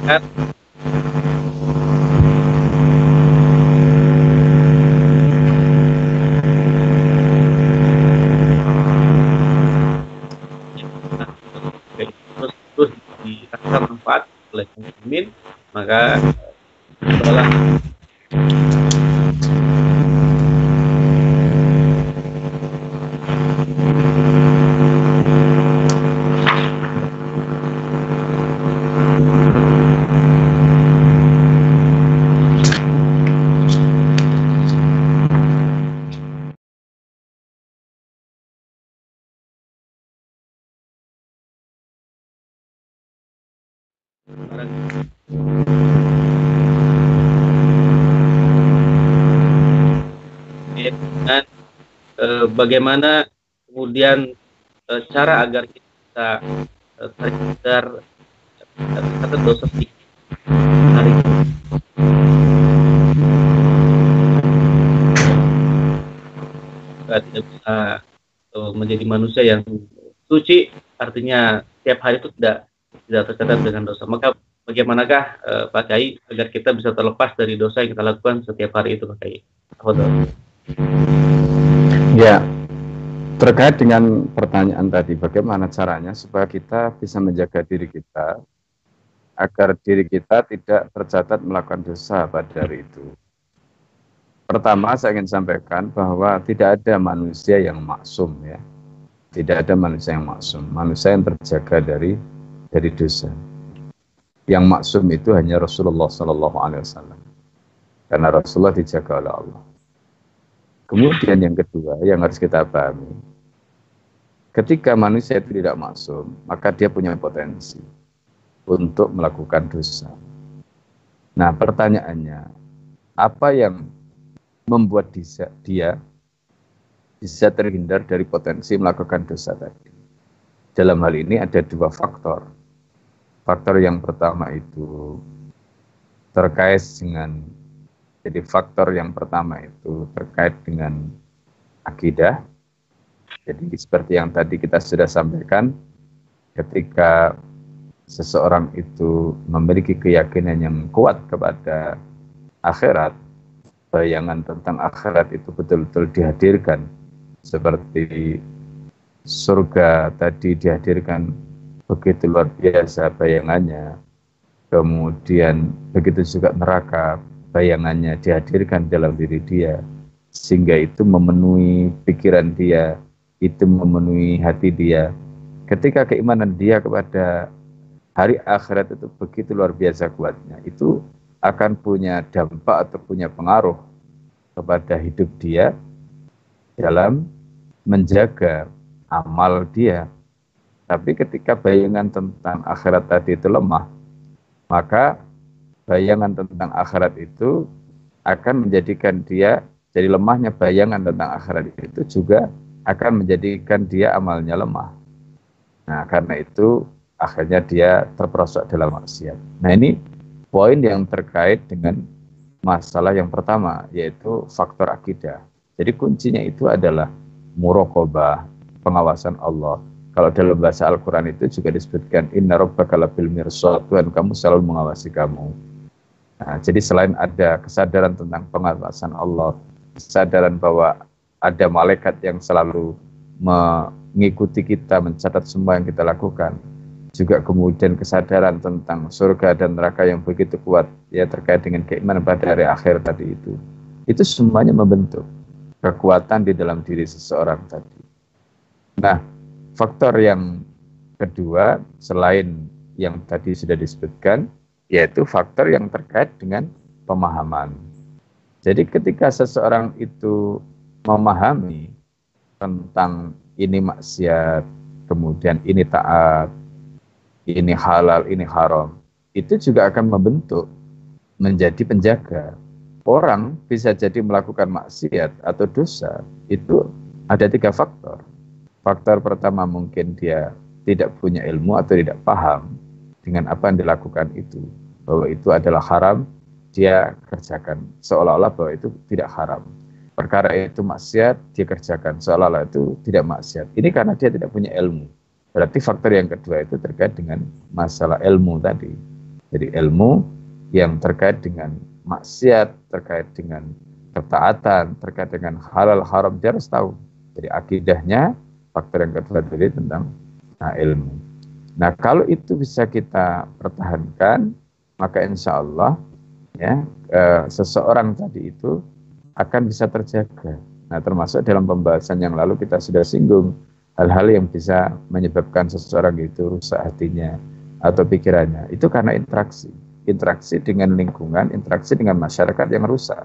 kan 0.05 0.21
terus 12.77 12.93
dirasakan 13.25 13.81
manfaat 13.89 14.23
oleh 14.53 14.65
muslimin 14.77 15.25
maka 15.73 16.21
adalah 17.01 17.49
bagaimana 52.59 53.23
kemudian 53.71 54.35
e, 54.83 54.93
cara 55.07 55.47
agar 55.47 55.63
kita 55.63 56.29
e, 56.99 57.03
terhindar 57.15 57.83
kata 59.23 59.37
dosa 59.47 59.63
hari 60.99 61.11
kita 66.99 67.15
tidak 67.31 67.43
bisa 67.47 67.75
e, 68.51 68.57
menjadi 68.75 69.05
manusia 69.07 69.43
yang 69.47 69.63
suci 70.27 70.67
artinya 70.99 71.63
setiap 71.79 72.03
hari 72.03 72.19
itu 72.19 72.29
tidak 72.35 72.67
tidak 73.07 73.23
tercatat 73.31 73.57
dengan 73.63 73.83
dosa. 73.87 74.03
Maka 74.03 74.35
bagaimanakah 74.67 75.23
e, 75.47 75.51
Pak 75.71 75.83
Kai 75.87 76.19
agar 76.27 76.47
kita 76.51 76.75
bisa 76.75 76.91
terlepas 76.91 77.39
dari 77.39 77.55
dosa 77.55 77.87
yang 77.87 77.95
kita 77.95 78.03
lakukan 78.03 78.43
setiap 78.43 78.75
hari 78.75 78.99
itu 78.99 79.07
Pak 79.07 79.17
Kai 79.23 79.39
Ya, 82.19 82.43
terkait 83.39 83.79
dengan 83.79 84.27
pertanyaan 84.35 84.91
tadi, 84.91 85.15
bagaimana 85.15 85.71
caranya 85.71 86.11
supaya 86.11 86.43
kita 86.43 86.91
bisa 86.99 87.23
menjaga 87.23 87.63
diri 87.63 87.87
kita 87.87 88.43
agar 89.39 89.79
diri 89.79 90.03
kita 90.03 90.43
tidak 90.43 90.91
tercatat 90.91 91.39
melakukan 91.39 91.79
dosa 91.79 92.27
pada 92.27 92.51
hari 92.59 92.83
itu. 92.83 93.15
Pertama, 94.49 94.97
saya 94.99 95.15
ingin 95.15 95.29
sampaikan 95.31 95.87
bahwa 95.93 96.41
tidak 96.43 96.81
ada 96.81 96.99
manusia 96.99 97.61
yang 97.61 97.79
maksum 97.79 98.35
ya. 98.43 98.59
Tidak 99.29 99.61
ada 99.61 99.77
manusia 99.77 100.17
yang 100.17 100.25
maksum. 100.25 100.65
Manusia 100.73 101.13
yang 101.13 101.21
terjaga 101.21 101.85
dari 101.85 102.17
dari 102.73 102.89
dosa. 102.89 103.29
Yang 104.49 104.65
maksum 104.65 105.05
itu 105.13 105.37
hanya 105.37 105.61
Rasulullah 105.61 106.09
Sallallahu 106.09 106.57
Alaihi 106.57 106.81
Wasallam. 106.81 107.19
Karena 108.09 108.27
Rasulullah 108.33 108.73
dijaga 108.73 109.21
oleh 109.21 109.33
Allah. 109.37 109.68
Kemudian 110.89 111.37
yang 111.37 111.53
kedua 111.53 112.01
yang 112.01 112.25
harus 112.25 112.41
kita 112.41 112.65
pahami, 112.65 113.13
ketika 114.57 114.97
manusia 114.97 115.37
itu 115.37 115.61
tidak 115.61 115.77
masuk, 115.77 116.25
maka 116.49 116.73
dia 116.73 116.89
punya 116.89 117.13
potensi 117.13 117.77
untuk 118.65 119.13
melakukan 119.13 119.69
dosa. 119.69 120.09
Nah 121.37 121.53
pertanyaannya, 121.53 122.41
apa 123.13 123.47
yang 123.53 123.85
membuat 124.65 125.13
dia, 125.13 125.53
dia 125.61 125.89
bisa 127.21 127.53
terhindar 127.53 128.01
dari 128.09 128.25
potensi 128.25 128.73
melakukan 128.73 129.29
dosa 129.29 129.53
tadi? 129.53 129.93
Dalam 130.73 131.05
hal 131.05 131.13
ini 131.13 131.37
ada 131.37 131.61
dua 131.61 131.93
faktor. 131.93 132.49
Faktor 133.45 133.77
yang 133.77 134.01
pertama 134.01 134.49
itu 134.57 135.21
terkait 136.33 136.81
dengan 136.97 137.45
jadi 138.19 138.39
faktor 138.43 138.91
yang 138.91 139.15
pertama 139.15 139.63
itu 139.63 140.03
terkait 140.11 140.51
dengan 140.67 141.07
akidah. 141.87 142.43
Jadi 143.47 143.71
seperti 143.73 144.19
yang 144.19 144.29
tadi 144.35 144.59
kita 144.59 144.77
sudah 144.77 145.07
sampaikan, 145.07 145.71
ketika 146.53 147.33
seseorang 148.05 148.69
itu 148.75 149.33
memiliki 149.47 149.95
keyakinan 149.95 150.59
yang 150.59 150.77
kuat 150.91 151.17
kepada 151.31 151.95
akhirat, 152.61 153.15
bayangan 153.89 154.45
tentang 154.45 154.77
akhirat 154.83 155.33
itu 155.33 155.49
betul-betul 155.55 156.11
dihadirkan 156.13 156.85
seperti 157.41 158.37
surga 159.25 160.13
tadi 160.19 160.53
dihadirkan 160.53 161.33
begitu 161.89 162.29
luar 162.29 162.45
biasa 162.61 163.09
bayangannya 163.17 163.97
kemudian 164.69 165.73
begitu 165.89 166.21
juga 166.37 166.53
neraka 166.53 167.17
bayangannya 167.49 168.17
dihadirkan 168.21 168.89
dalam 168.89 169.17
diri 169.17 169.41
dia 169.41 169.81
sehingga 170.29 170.77
itu 170.77 171.01
memenuhi 171.01 171.89
pikiran 172.05 172.53
dia 172.53 173.01
itu 173.39 173.63
memenuhi 173.63 174.37
hati 174.43 174.69
dia. 174.69 175.15
Ketika 175.65 176.03
keimanan 176.03 176.59
dia 176.59 176.83
kepada 176.83 177.47
hari 178.13 178.35
akhirat 178.43 178.91
itu 178.91 179.07
begitu 179.15 179.55
luar 179.55 179.71
biasa 179.71 180.11
kuatnya 180.11 180.59
itu 180.67 180.99
akan 181.39 181.79
punya 181.79 182.25
dampak 182.35 182.89
atau 182.89 182.99
punya 182.99 183.31
pengaruh 183.31 183.79
kepada 184.59 184.99
hidup 184.99 185.29
dia 185.39 185.71
dalam 186.75 187.23
menjaga 187.87 188.67
amal 189.07 189.63
dia. 189.71 190.05
Tapi 190.89 191.13
ketika 191.15 191.53
bayangan 191.53 192.09
tentang 192.09 192.65
akhirat 192.65 193.07
tadi 193.07 193.37
itu 193.37 193.45
lemah 193.45 193.87
maka 194.69 195.21
bayangan 195.89 196.37
tentang 196.37 196.69
akhirat 196.77 197.17
itu 197.17 197.65
akan 198.21 198.69
menjadikan 198.69 199.25
dia 199.25 199.65
jadi 199.89 200.05
lemahnya 200.05 200.53
bayangan 200.53 201.01
tentang 201.01 201.29
akhirat 201.33 201.65
itu 201.81 202.01
juga 202.05 202.45
akan 202.85 203.25
menjadikan 203.25 203.89
dia 203.89 204.13
amalnya 204.13 204.53
lemah. 204.53 204.93
Nah, 205.89 206.05
karena 206.05 206.37
itu 206.37 206.85
akhirnya 207.17 207.59
dia 207.65 208.05
terperosok 208.13 208.69
dalam 208.69 208.93
maksiat. 208.93 209.37
Nah, 209.65 209.73
ini 209.73 209.97
poin 210.53 210.77
yang 210.77 211.09
terkait 211.09 211.65
dengan 211.65 212.05
masalah 212.61 213.17
yang 213.17 213.33
pertama 213.33 213.89
yaitu 213.89 214.45
faktor 214.53 214.93
akidah. 214.93 215.41
Jadi 215.81 215.91
kuncinya 215.97 216.41
itu 216.43 216.69
adalah 216.69 217.09
murokobah, 217.57 218.45
pengawasan 218.85 219.41
Allah. 219.41 219.81
Kalau 220.13 220.29
dalam 220.33 220.59
bahasa 220.59 220.85
Al-Quran 220.89 221.31
itu 221.31 221.47
juga 221.47 221.73
disebutkan 221.73 222.29
inna 222.35 222.59
rabbaka 222.59 222.99
labil 222.99 223.31
mirsad, 223.31 223.81
Tuhan 223.87 224.11
kamu 224.11 224.35
selalu 224.35 224.61
mengawasi 224.69 225.07
kamu. 225.09 225.49
Nah, 226.39 226.55
jadi 226.63 226.79
selain 226.79 227.13
ada 227.19 227.59
kesadaran 227.59 228.15
tentang 228.15 228.47
pengawasan 228.51 229.11
Allah, 229.11 229.59
kesadaran 229.95 230.55
bahwa 230.55 230.95
ada 231.43 231.65
malaikat 231.67 232.15
yang 232.23 232.39
selalu 232.39 232.95
mengikuti 233.39 234.63
kita, 234.63 235.03
mencatat 235.03 235.43
semua 235.43 235.75
yang 235.75 235.87
kita 235.87 236.03
lakukan, 236.03 236.55
juga 237.11 237.43
kemudian 237.43 237.99
kesadaran 237.99 238.63
tentang 238.63 239.11
surga 239.11 239.51
dan 239.57 239.75
neraka 239.75 240.07
yang 240.07 240.23
begitu 240.23 240.55
kuat 240.63 240.87
ya 241.11 241.27
terkait 241.27 241.59
dengan 241.65 241.83
keimanan 241.83 242.23
pada 242.23 242.55
hari 242.55 242.63
akhir 242.63 243.03
tadi 243.03 243.35
itu. 243.35 243.59
Itu 244.07 244.23
semuanya 244.23 244.71
membentuk 244.71 245.27
kekuatan 245.83 246.47
di 246.47 246.53
dalam 246.55 246.83
diri 246.87 247.03
seseorang 247.03 247.59
tadi. 247.67 247.99
Nah, 249.03 249.19
faktor 249.75 250.15
yang 250.19 250.63
kedua 251.19 251.79
selain 251.99 252.67
yang 252.99 253.23
tadi 253.27 253.55
sudah 253.55 253.75
disebutkan 253.79 254.47
yaitu 254.89 255.21
faktor 255.23 255.69
yang 255.69 255.87
terkait 255.87 256.33
dengan 256.41 256.65
pemahaman. 257.05 257.77
Jadi 258.59 258.83
ketika 258.89 259.31
seseorang 259.31 259.95
itu 260.01 260.59
memahami 261.07 261.93
tentang 262.59 263.37
ini 263.55 263.79
maksiat, 263.79 264.65
kemudian 265.07 265.63
ini 265.63 265.87
taat, 265.87 266.51
ini 267.47 267.71
halal, 267.71 268.27
ini 268.27 268.43
haram, 268.43 268.99
itu 269.31 269.55
juga 269.55 269.87
akan 269.87 270.11
membentuk 270.11 270.67
menjadi 271.39 271.87
penjaga 271.87 272.57
orang 273.09 273.57
bisa 273.65 273.95
jadi 273.95 274.21
melakukan 274.21 274.69
maksiat 274.69 275.33
atau 275.41 275.65
dosa 275.65 276.21
itu 276.51 276.85
ada 277.25 277.49
tiga 277.49 277.73
faktor. 277.73 278.21
Faktor 278.85 279.17
pertama 279.19 279.65
mungkin 279.65 280.13
dia 280.13 280.53
tidak 280.85 281.13
punya 281.17 281.43
ilmu 281.45 281.77
atau 281.77 281.97
tidak 281.97 282.17
paham 282.21 282.78
dengan 283.23 283.49
apa 283.51 283.69
yang 283.71 283.77
dilakukan 283.81 284.33
itu. 284.35 284.61
Bahwa 285.03 285.25
itu 285.27 285.49
adalah 285.49 285.81
haram, 285.81 286.27
dia 286.75 287.17
kerjakan. 287.29 287.85
Seolah-olah 288.05 288.51
bahwa 288.53 288.71
itu 288.73 288.93
tidak 289.09 289.29
haram. 289.33 289.65
Perkara 290.13 290.51
itu 290.51 290.83
maksiat, 290.83 291.39
dia 291.55 291.65
kerjakan. 291.65 292.19
Seolah-olah 292.19 292.67
itu 292.67 292.99
tidak 293.07 293.23
maksiat. 293.25 293.71
Ini 293.73 293.89
karena 293.89 294.13
dia 294.19 294.29
tidak 294.29 294.51
punya 294.51 294.69
ilmu. 294.75 295.07
Berarti 295.55 295.81
faktor 295.81 296.13
yang 296.13 296.29
kedua 296.29 296.61
itu 296.61 296.77
terkait 296.77 297.17
dengan 297.17 297.41
masalah 297.73 298.21
ilmu 298.21 298.61
tadi. 298.61 298.93
Jadi 299.49 299.73
ilmu 299.73 300.21
yang 300.69 301.01
terkait 301.01 301.41
dengan 301.41 301.73
maksiat, 302.05 302.69
terkait 302.93 303.25
dengan 303.33 303.65
ketaatan, 304.13 304.93
terkait 305.01 305.29
dengan 305.33 305.57
halal 305.73 306.05
haram, 306.05 306.37
dia 306.37 306.53
harus 306.53 306.69
tahu. 306.69 306.93
Jadi 307.33 307.47
akidahnya, 307.49 308.37
faktor 308.75 309.07
yang 309.07 309.13
kedua 309.17 309.39
tadi 309.41 309.67
tentang 309.73 310.13
nah, 310.61 310.73
ilmu. 310.77 311.28
Nah 311.79 311.95
kalau 311.95 312.27
itu 312.27 312.59
bisa 312.59 312.83
kita 312.83 313.47
pertahankan, 313.55 314.51
maka 314.99 315.23
insya 315.23 315.63
Allah 315.63 315.95
ya 316.59 316.83
eh, 317.07 317.43
seseorang 317.47 318.19
tadi 318.19 318.51
itu 318.51 318.83
akan 319.39 319.71
bisa 319.71 319.87
terjaga. 319.87 320.59
Nah 320.91 320.99
termasuk 320.99 321.47
dalam 321.47 321.63
pembahasan 321.63 322.19
yang 322.19 322.35
lalu 322.35 322.59
kita 322.59 322.83
sudah 322.83 322.99
singgung 323.07 323.55
hal-hal 323.95 324.27
yang 324.27 324.45
bisa 324.51 324.91
menyebabkan 325.07 325.71
seseorang 325.71 326.19
itu 326.19 326.51
rusak 326.51 326.83
hatinya 326.83 327.39
atau 327.79 328.03
pikirannya. 328.03 328.67
Itu 328.75 328.91
karena 328.91 329.15
interaksi. 329.15 329.71
Interaksi 330.03 330.59
dengan 330.59 330.99
lingkungan 330.99 331.55
interaksi 331.55 331.95
dengan 331.95 332.19
masyarakat 332.19 332.67
yang 332.75 332.83
rusak. 332.91 333.23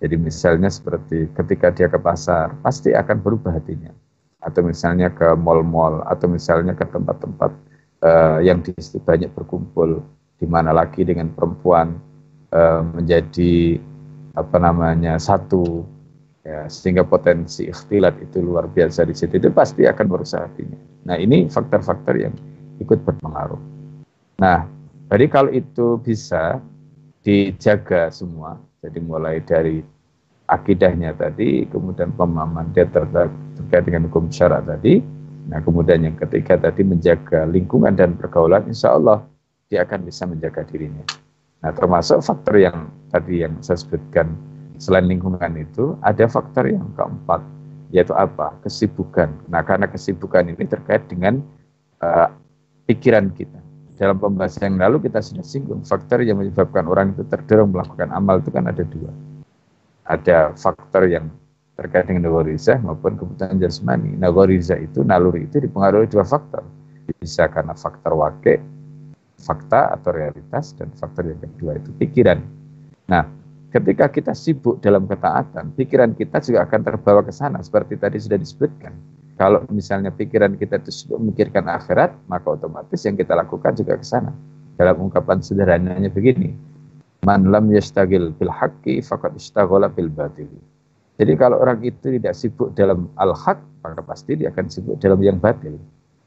Jadi 0.00 0.16
misalnya 0.16 0.72
seperti 0.72 1.28
ketika 1.36 1.68
dia 1.76 1.92
ke 1.92 2.00
pasar 2.00 2.56
pasti 2.64 2.96
akan 2.96 3.20
berubah 3.20 3.52
hatinya 3.52 3.92
atau 4.40 4.60
misalnya 4.64 5.12
ke 5.12 5.36
mall-mall 5.36 6.00
atau 6.08 6.26
misalnya 6.26 6.72
ke 6.72 6.84
tempat-tempat 6.88 7.50
uh, 8.04 8.38
yang 8.40 8.64
di 8.64 8.72
situ 8.80 9.00
banyak 9.00 9.28
berkumpul 9.36 10.00
di 10.40 10.46
mana 10.48 10.72
lagi 10.72 11.04
dengan 11.04 11.28
perempuan 11.32 12.00
uh, 12.56 12.80
menjadi 12.96 13.76
apa 14.32 14.56
namanya 14.56 15.20
satu 15.20 15.84
ya, 16.46 16.64
sehingga 16.72 17.04
potensi 17.04 17.68
ikhtilat 17.68 18.16
itu 18.24 18.40
luar 18.40 18.64
biasa 18.70 19.04
di 19.04 19.12
situ 19.12 19.36
itu 19.36 19.52
pasti 19.52 19.84
akan 19.84 20.06
berusaha 20.08 20.48
hatinya. 20.48 20.80
Nah 21.04 21.20
ini 21.20 21.44
faktor-faktor 21.52 22.16
yang 22.16 22.34
ikut 22.80 23.04
berpengaruh. 23.04 23.60
Nah 24.40 24.64
jadi 25.12 25.26
kalau 25.28 25.50
itu 25.52 26.00
bisa 26.00 26.62
dijaga 27.20 28.08
semua, 28.08 28.56
jadi 28.80 28.98
mulai 29.04 29.44
dari 29.44 29.84
akidahnya 30.50 31.14
tadi, 31.14 31.64
kemudian 31.70 32.10
pemahaman 32.18 32.74
dia 32.74 32.84
terkait 32.90 33.86
dengan 33.86 34.10
hukum 34.10 34.26
syarat 34.28 34.66
tadi, 34.66 34.98
nah 35.46 35.62
kemudian 35.62 36.02
yang 36.02 36.18
ketiga 36.18 36.58
tadi 36.58 36.82
menjaga 36.82 37.46
lingkungan 37.46 37.94
dan 37.94 38.18
pergaulan, 38.18 38.66
insya 38.66 38.98
Allah 38.98 39.22
dia 39.70 39.86
akan 39.86 40.02
bisa 40.02 40.26
menjaga 40.26 40.66
dirinya. 40.66 41.06
Nah 41.62 41.70
termasuk 41.70 42.18
faktor 42.26 42.58
yang 42.58 42.90
tadi 43.14 43.46
yang 43.46 43.54
saya 43.62 43.78
sebutkan 43.78 44.34
selain 44.82 45.06
lingkungan 45.06 45.54
itu 45.54 45.94
ada 46.02 46.26
faktor 46.26 46.66
yang 46.66 46.84
keempat 46.98 47.40
yaitu 47.94 48.10
apa? 48.16 48.54
Kesibukan. 48.66 49.30
Nah 49.46 49.62
karena 49.62 49.86
kesibukan 49.86 50.50
ini 50.50 50.66
terkait 50.66 51.06
dengan 51.06 51.38
uh, 52.02 52.26
pikiran 52.90 53.30
kita. 53.34 53.60
Dalam 54.00 54.16
pembahasan 54.16 54.74
yang 54.74 54.88
lalu 54.88 55.06
kita 55.06 55.20
sudah 55.20 55.44
singgung 55.44 55.84
faktor 55.84 56.24
yang 56.24 56.40
menyebabkan 56.40 56.88
orang 56.88 57.12
itu 57.12 57.22
terdorong 57.28 57.68
melakukan 57.68 58.08
amal 58.10 58.40
itu 58.40 58.48
kan 58.48 58.64
ada 58.64 58.80
dua 58.80 59.12
ada 60.06 60.54
faktor 60.56 61.08
yang 61.08 61.28
terkait 61.76 62.08
dengan 62.08 62.28
nagoriza 62.28 62.76
maupun 62.80 63.16
kebutuhan 63.16 63.56
jasmani 63.56 64.16
nagoriza 64.20 64.76
itu 64.76 65.00
naluri 65.00 65.48
itu 65.48 65.60
dipengaruhi 65.60 66.08
dua 66.08 66.24
faktor 66.24 66.64
bisa 67.20 67.48
karena 67.48 67.72
faktor 67.72 68.16
wakil 68.16 68.60
fakta 69.40 69.96
atau 69.96 70.12
realitas 70.12 70.76
dan 70.76 70.92
faktor 70.96 71.32
yang 71.32 71.40
kedua 71.40 71.80
itu 71.80 71.90
pikiran 71.96 72.44
nah 73.08 73.24
ketika 73.70 74.10
kita 74.10 74.32
sibuk 74.34 74.82
dalam 74.82 75.06
ketaatan, 75.06 75.70
pikiran 75.78 76.12
kita 76.18 76.42
juga 76.42 76.66
akan 76.66 76.80
terbawa 76.82 77.22
ke 77.22 77.30
sana 77.30 77.62
seperti 77.62 77.94
tadi 77.96 78.18
sudah 78.18 78.38
disebutkan. 78.38 78.92
Kalau 79.38 79.64
misalnya 79.72 80.12
pikiran 80.12 80.58
kita 80.58 80.82
itu 80.84 80.92
sibuk 80.92 81.16
memikirkan 81.22 81.64
akhirat, 81.70 82.12
maka 82.28 82.60
otomatis 82.60 83.00
yang 83.06 83.16
kita 83.16 83.32
lakukan 83.32 83.72
juga 83.72 83.96
ke 83.96 84.04
sana. 84.04 84.34
Dalam 84.76 85.00
ungkapan 85.08 85.40
sederhananya 85.40 86.12
begini, 86.12 86.52
man 87.24 87.52
lam 87.52 87.68
yastagil 87.68 88.32
bil 88.36 88.52
haqqi 88.52 89.04
faqad 89.04 89.36
istaghala 89.36 89.92
bil 89.92 90.08
batil. 90.08 90.48
Jadi 91.20 91.32
kalau 91.36 91.60
orang 91.60 91.84
itu 91.84 92.16
tidak 92.16 92.32
sibuk 92.32 92.72
dalam 92.72 93.12
al-haq, 93.20 93.60
maka 93.84 94.00
pasti 94.00 94.40
dia 94.40 94.48
akan 94.48 94.72
sibuk 94.72 94.96
dalam 94.96 95.20
yang 95.20 95.36
batil. 95.36 95.76